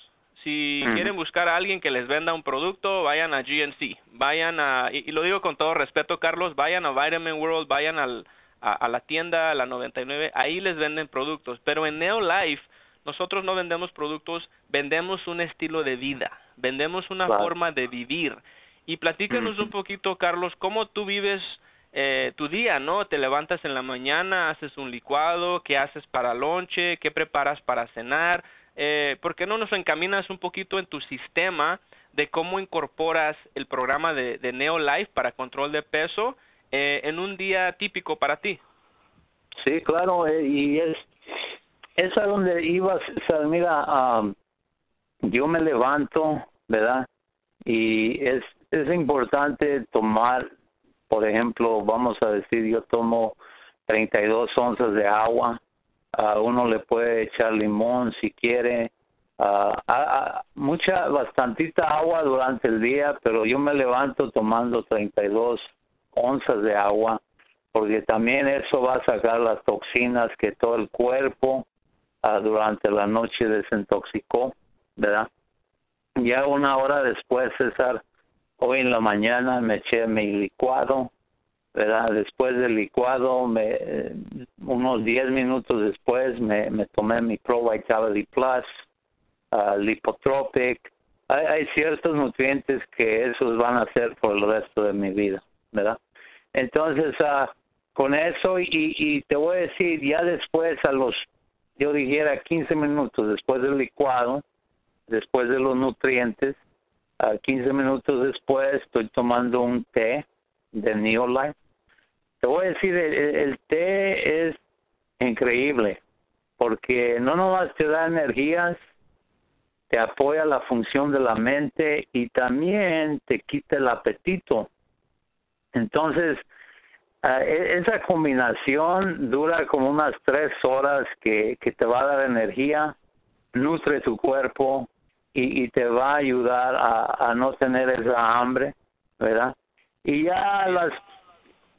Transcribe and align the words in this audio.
Si 0.43 0.81
quieren 0.93 1.15
buscar 1.15 1.49
a 1.49 1.57
alguien 1.57 1.81
que 1.81 1.91
les 1.91 2.07
venda 2.07 2.33
un 2.33 2.43
producto, 2.43 3.03
vayan 3.03 3.33
a 3.33 3.41
GNC, 3.41 3.97
vayan 4.13 4.59
a, 4.59 4.89
y, 4.91 5.11
lo 5.11 5.23
digo 5.23 5.41
con 5.41 5.57
todo 5.57 5.73
respeto, 5.73 6.17
Carlos, 6.19 6.55
vayan 6.55 6.85
a 6.85 6.91
Vitamin 6.91 7.33
World, 7.33 7.67
vayan 7.67 7.99
al, 7.99 8.25
a, 8.61 8.87
la 8.87 9.01
tienda, 9.01 9.51
a 9.51 9.55
la 9.55 9.65
99, 9.65 10.31
ahí 10.33 10.61
les 10.61 10.77
venden 10.77 11.09
productos. 11.09 11.59
Pero 11.65 11.85
en 11.85 11.99
Neolife, 11.99 12.63
nosotros 13.05 13.43
no 13.43 13.55
vendemos 13.55 13.91
productos, 13.91 14.49
vendemos 14.69 15.25
un 15.27 15.41
estilo 15.41 15.83
de 15.83 15.97
vida, 15.97 16.31
vendemos 16.55 17.09
una 17.09 17.27
forma 17.27 17.71
de 17.71 17.87
vivir. 17.87 18.35
Y 18.85 18.97
platícanos 18.97 19.59
un 19.59 19.69
poquito, 19.69 20.15
Carlos, 20.15 20.53
cómo 20.57 20.87
tú 20.87 21.05
vives 21.05 21.41
eh, 21.91 22.33
tu 22.35 22.47
día, 22.47 22.79
¿no? 22.79 23.05
Te 23.05 23.17
levantas 23.17 23.63
en 23.65 23.73
la 23.73 23.81
mañana, 23.81 24.49
haces 24.49 24.77
un 24.77 24.91
licuado, 24.91 25.61
qué 25.63 25.77
haces 25.77 26.05
para 26.07 26.33
lonche, 26.33 26.97
qué 26.97 27.11
preparas 27.11 27.61
para 27.61 27.87
cenar, 27.87 28.43
eh, 28.81 29.17
¿por 29.21 29.35
qué 29.35 29.45
no 29.45 29.57
nos 29.57 29.73
encaminas 29.73 30.29
un 30.29 30.37
poquito 30.37 30.79
en 30.79 30.85
tu 30.85 31.01
sistema 31.01 31.81
de 32.13 32.29
cómo 32.29 32.61
incorporas 32.61 33.35
el 33.53 33.65
programa 33.65 34.13
de, 34.13 34.37
de 34.37 34.53
NeoLife 34.53 35.11
para 35.13 35.33
control 35.33 35.73
de 35.73 35.83
peso 35.83 36.37
eh, 36.71 37.01
en 37.03 37.19
un 37.19 37.35
día 37.35 37.73
típico 37.73 38.15
para 38.15 38.37
ti? 38.37 38.57
Sí, 39.65 39.81
claro, 39.81 40.25
eh, 40.27 40.47
y 40.47 40.79
es, 40.79 40.95
es 41.97 42.17
a 42.17 42.25
donde 42.25 42.63
ibas, 42.63 43.01
o 43.27 43.43
mira, 43.49 44.23
yo 45.23 45.45
me 45.45 45.59
levanto, 45.59 46.41
¿verdad? 46.69 47.05
Y 47.65 48.25
es, 48.25 48.41
es 48.71 48.87
importante 48.93 49.83
tomar, 49.91 50.49
por 51.09 51.27
ejemplo, 51.27 51.83
vamos 51.83 52.17
a 52.21 52.27
decir, 52.27 52.63
yo 52.67 52.81
tomo 52.83 53.33
32 53.87 54.57
onzas 54.57 54.93
de 54.93 55.05
agua, 55.05 55.59
uh, 56.17 56.39
uno 56.39 56.67
le 56.67 56.79
puede 56.79 57.23
echar 57.23 57.53
limón 57.53 58.13
si 58.19 58.31
quiere, 58.31 58.91
uh, 59.37 59.71
mucha, 60.55 61.07
bastantita 61.09 61.87
agua 61.87 62.23
durante 62.23 62.67
el 62.67 62.81
día, 62.81 63.17
pero 63.23 63.45
yo 63.45 63.59
me 63.59 63.73
levanto 63.73 64.31
tomando 64.31 64.83
32 64.83 65.59
onzas 66.11 66.61
de 66.63 66.75
agua, 66.75 67.21
porque 67.71 68.01
también 68.01 68.47
eso 68.47 68.81
va 68.81 68.95
a 68.95 69.05
sacar 69.05 69.39
las 69.39 69.63
toxinas 69.63 70.31
que 70.37 70.53
todo 70.53 70.75
el 70.75 70.89
cuerpo 70.89 71.65
uh, 72.23 72.41
durante 72.41 72.89
la 72.89 73.07
noche 73.07 73.45
desintoxicó, 73.45 74.53
¿verdad? 74.95 75.27
Ya 76.15 76.45
una 76.45 76.77
hora 76.77 77.03
después, 77.03 77.51
César, 77.57 78.03
hoy 78.57 78.79
en 78.79 78.91
la 78.91 78.99
mañana 78.99 79.61
me 79.61 79.75
eché 79.75 80.05
mi 80.07 80.33
licuado, 80.33 81.11
¿verdad? 81.73 82.11
Después 82.11 82.57
del 82.57 82.75
licuado, 82.75 83.47
me, 83.47 83.77
unos 84.65 85.03
10 85.03 85.31
minutos 85.31 85.81
después, 85.81 86.39
me, 86.39 86.85
tomé 86.87 87.21
mi 87.21 87.37
Pro 87.37 87.69
Vitality 87.69 88.25
Plus, 88.31 88.65
uh, 89.51 89.77
Lipotropic. 89.77 90.79
Hay, 91.27 91.45
hay 91.45 91.67
ciertos 91.73 92.15
nutrientes 92.15 92.81
que 92.97 93.29
esos 93.29 93.57
van 93.57 93.77
a 93.77 93.83
hacer 93.83 94.15
por 94.17 94.35
el 94.35 94.47
resto 94.47 94.83
de 94.83 94.93
mi 94.93 95.11
vida, 95.11 95.43
¿verdad? 95.71 95.97
Entonces, 96.53 97.15
uh, 97.19 97.47
con 97.93 98.15
eso, 98.15 98.59
y, 98.59 98.95
y 98.97 99.21
te 99.23 99.35
voy 99.35 99.57
a 99.57 99.61
decir, 99.61 100.01
ya 100.03 100.23
después, 100.23 100.83
a 100.85 100.91
los, 100.91 101.15
yo 101.77 101.93
dijera 101.93 102.39
15 102.39 102.73
minutos 102.75 103.29
después 103.29 103.61
del 103.61 103.77
licuado, 103.77 104.41
después 105.07 105.49
de 105.49 105.59
los 105.59 105.75
nutrientes, 105.75 106.55
uh, 107.23 107.37
15 107.37 107.73
minutos 107.73 108.23
después 108.23 108.81
estoy 108.81 109.07
tomando 109.09 109.61
un 109.61 109.83
té 109.91 110.25
de 110.71 110.95
Neolife. 110.95 111.55
Te 112.39 112.47
voy 112.47 112.65
a 112.65 112.69
decir, 112.69 112.95
el, 112.95 113.59
té 113.67 114.47
es 114.47 114.55
increíble 115.19 116.01
porque 116.57 117.19
no 117.19 117.35
nomás 117.35 117.73
te 117.75 117.85
da 117.85 118.07
energías, 118.07 118.77
te 119.89 119.97
apoya 119.97 120.45
la 120.45 120.59
función 120.61 121.11
de 121.11 121.19
la 121.19 121.35
mente 121.35 122.07
y 122.13 122.29
también 122.29 123.19
te 123.25 123.39
quita 123.39 123.77
el 123.77 123.87
apetito. 123.87 124.69
Entonces, 125.73 126.37
uh, 127.23 127.41
esa 127.43 128.01
combinación 128.01 129.31
dura 129.31 129.65
como 129.67 129.89
unas 129.89 130.13
tres 130.25 130.51
horas 130.63 131.07
que, 131.21 131.57
que 131.61 131.71
te 131.71 131.85
va 131.85 132.01
a 132.01 132.05
dar 132.05 132.25
energía, 132.29 132.95
nutre 133.53 134.01
tu 134.01 134.17
cuerpo 134.17 134.87
y, 135.33 135.63
y 135.63 135.69
te 135.69 135.85
va 135.85 136.13
a 136.13 136.17
ayudar 136.17 136.75
a 137.19 137.33
no 137.35 137.53
tener 137.53 137.89
esa 137.89 138.39
hambre, 138.39 138.75
¿verdad? 139.17 139.55
Y 140.03 140.23
ya 140.23 140.67
las, 140.67 140.91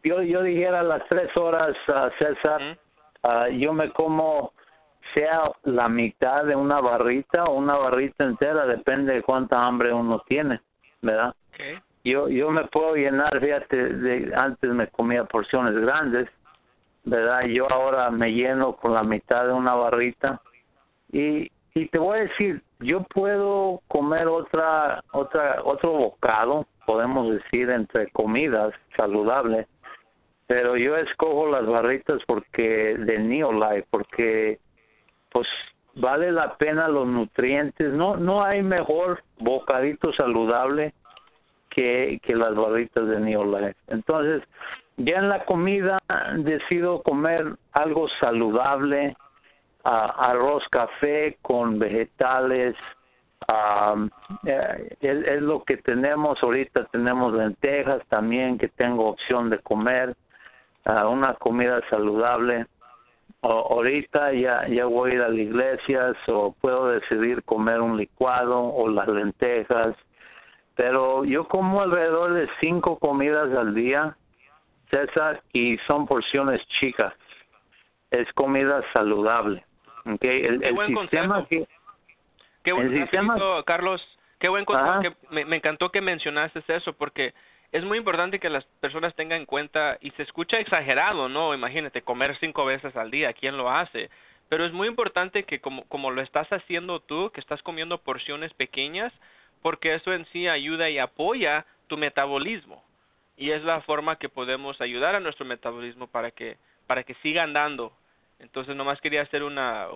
yo, 0.02 0.22
yo 0.22 0.42
dijera 0.42 0.82
las 0.82 1.06
tres 1.08 1.34
horas, 1.36 1.76
uh, 1.88 2.10
César, 2.18 2.78
uh, 3.22 3.50
yo 3.52 3.72
me 3.72 3.90
como 3.92 4.52
sea 5.14 5.50
la 5.64 5.88
mitad 5.88 6.44
de 6.44 6.54
una 6.54 6.80
barrita 6.80 7.44
o 7.44 7.54
una 7.54 7.76
barrita 7.76 8.24
entera, 8.24 8.66
depende 8.66 9.14
de 9.14 9.22
cuánta 9.22 9.64
hambre 9.64 9.92
uno 9.92 10.22
tiene, 10.26 10.60
¿verdad? 11.02 11.34
yo 12.02 12.28
yo 12.28 12.50
me 12.50 12.64
puedo 12.68 12.94
llenar, 12.94 13.38
fíjate, 13.40 13.76
de, 13.76 14.34
antes 14.34 14.70
me 14.70 14.86
comía 14.88 15.24
porciones 15.24 15.74
grandes, 15.74 16.28
¿verdad? 17.04 17.44
Yo 17.46 17.70
ahora 17.70 18.10
me 18.10 18.32
lleno 18.32 18.76
con 18.76 18.94
la 18.94 19.02
mitad 19.02 19.46
de 19.46 19.52
una 19.52 19.74
barrita 19.74 20.40
y 21.12 21.50
y 21.74 21.86
te 21.88 21.98
voy 21.98 22.18
a 22.18 22.22
decir, 22.22 22.62
yo 22.80 23.02
puedo 23.04 23.80
comer 23.88 24.26
otra 24.26 25.02
otra 25.12 25.62
otro 25.64 25.92
bocado, 25.92 26.66
podemos 26.86 27.30
decir 27.32 27.70
entre 27.70 28.10
comidas 28.10 28.72
saludables, 28.96 29.66
pero 30.46 30.76
yo 30.76 30.96
escojo 30.96 31.48
las 31.48 31.66
barritas 31.66 32.20
porque 32.26 32.96
de 32.98 33.18
Neolife 33.18 33.86
porque 33.90 34.58
pues 35.30 35.46
vale 35.94 36.32
la 36.32 36.56
pena 36.56 36.88
los 36.88 37.06
nutrientes, 37.06 37.92
no 37.92 38.16
no 38.16 38.42
hay 38.42 38.62
mejor 38.62 39.22
bocadito 39.38 40.12
saludable 40.14 40.94
que, 41.70 42.20
que 42.22 42.34
las 42.34 42.54
barritas 42.54 43.06
de 43.06 43.20
Neolife. 43.20 43.76
Entonces, 43.86 44.42
ya 44.96 45.18
en 45.18 45.28
la 45.28 45.44
comida 45.44 45.98
decido 46.38 47.02
comer 47.02 47.54
algo 47.72 48.08
saludable, 48.20 49.16
arroz 49.84 50.62
café 50.70 51.38
con 51.42 51.78
vegetales, 51.78 52.76
eh, 54.44 54.96
es, 55.00 55.42
lo 55.42 55.64
que 55.64 55.78
tenemos 55.78 56.42
ahorita, 56.42 56.84
tenemos 56.86 57.32
lentejas 57.32 58.02
también 58.08 58.58
que 58.58 58.68
tengo 58.68 59.08
opción 59.08 59.50
de 59.50 59.58
comer, 59.60 60.14
una 60.84 61.34
comida 61.34 61.80
saludable. 61.88 62.66
ahorita 63.42 64.32
ya, 64.32 64.66
ya 64.68 64.86
voy 64.86 65.12
a 65.12 65.14
ir 65.14 65.22
a 65.22 65.28
la 65.28 65.40
iglesia 65.40 66.12
o 66.28 66.52
puedo 66.60 66.88
decidir 66.88 67.42
comer 67.44 67.80
un 67.80 67.96
licuado 67.96 68.60
o 68.60 68.88
las 68.88 69.08
lentejas, 69.08 69.96
pero 70.76 71.24
yo 71.24 71.46
como 71.48 71.80
alrededor 71.80 72.34
de 72.34 72.48
cinco 72.60 72.98
comidas 72.98 73.54
al 73.54 73.74
día, 73.74 74.16
César, 74.90 75.42
y 75.52 75.76
son 75.86 76.06
porciones 76.06 76.60
chicas. 76.80 77.14
Es 78.10 78.30
comida 78.32 78.82
saludable. 78.92 79.64
Okay, 80.04 80.44
el, 80.44 80.60
qué 80.60 80.72
buen 80.72 80.96
sistema 80.96 81.46
que 81.46 81.66
qué 82.62 82.72
buen 82.72 82.90
sistema, 82.90 83.36
Carlos, 83.66 84.00
qué 84.38 84.48
buen 84.48 84.64
consejo 84.64 85.00
que 85.00 85.12
me, 85.30 85.44
me 85.44 85.56
encantó 85.56 85.90
que 85.90 86.00
mencionaste 86.00 86.62
eso 86.68 86.92
porque 86.94 87.32
es 87.72 87.84
muy 87.84 87.98
importante 87.98 88.38
que 88.40 88.50
las 88.50 88.64
personas 88.80 89.14
tengan 89.14 89.40
en 89.40 89.46
cuenta 89.46 89.96
y 90.00 90.10
se 90.12 90.24
escucha 90.24 90.58
exagerado, 90.58 91.28
¿no? 91.28 91.54
Imagínate 91.54 92.02
comer 92.02 92.36
cinco 92.40 92.64
veces 92.64 92.96
al 92.96 93.10
día, 93.10 93.32
¿quién 93.32 93.56
lo 93.56 93.70
hace? 93.70 94.10
Pero 94.48 94.66
es 94.66 94.72
muy 94.72 94.88
importante 94.88 95.44
que 95.44 95.60
como 95.60 95.84
como 95.84 96.10
lo 96.10 96.22
estás 96.22 96.48
haciendo 96.52 97.00
tú, 97.00 97.30
que 97.30 97.40
estás 97.40 97.62
comiendo 97.62 97.98
porciones 97.98 98.52
pequeñas, 98.54 99.12
porque 99.62 99.94
eso 99.94 100.12
en 100.12 100.26
sí 100.26 100.48
ayuda 100.48 100.90
y 100.90 100.98
apoya 100.98 101.64
tu 101.86 101.96
metabolismo. 101.96 102.82
Y 103.36 103.52
es 103.52 103.62
la 103.62 103.80
forma 103.82 104.16
que 104.16 104.28
podemos 104.28 104.80
ayudar 104.80 105.14
a 105.14 105.20
nuestro 105.20 105.46
metabolismo 105.46 106.08
para 106.08 106.30
que 106.30 106.56
para 106.86 107.04
que 107.04 107.14
siga 107.22 107.44
andando 107.44 107.92
entonces, 108.40 108.74
nomás 108.74 109.00
quería 109.00 109.22
hacer 109.22 109.42
una, 109.42 109.86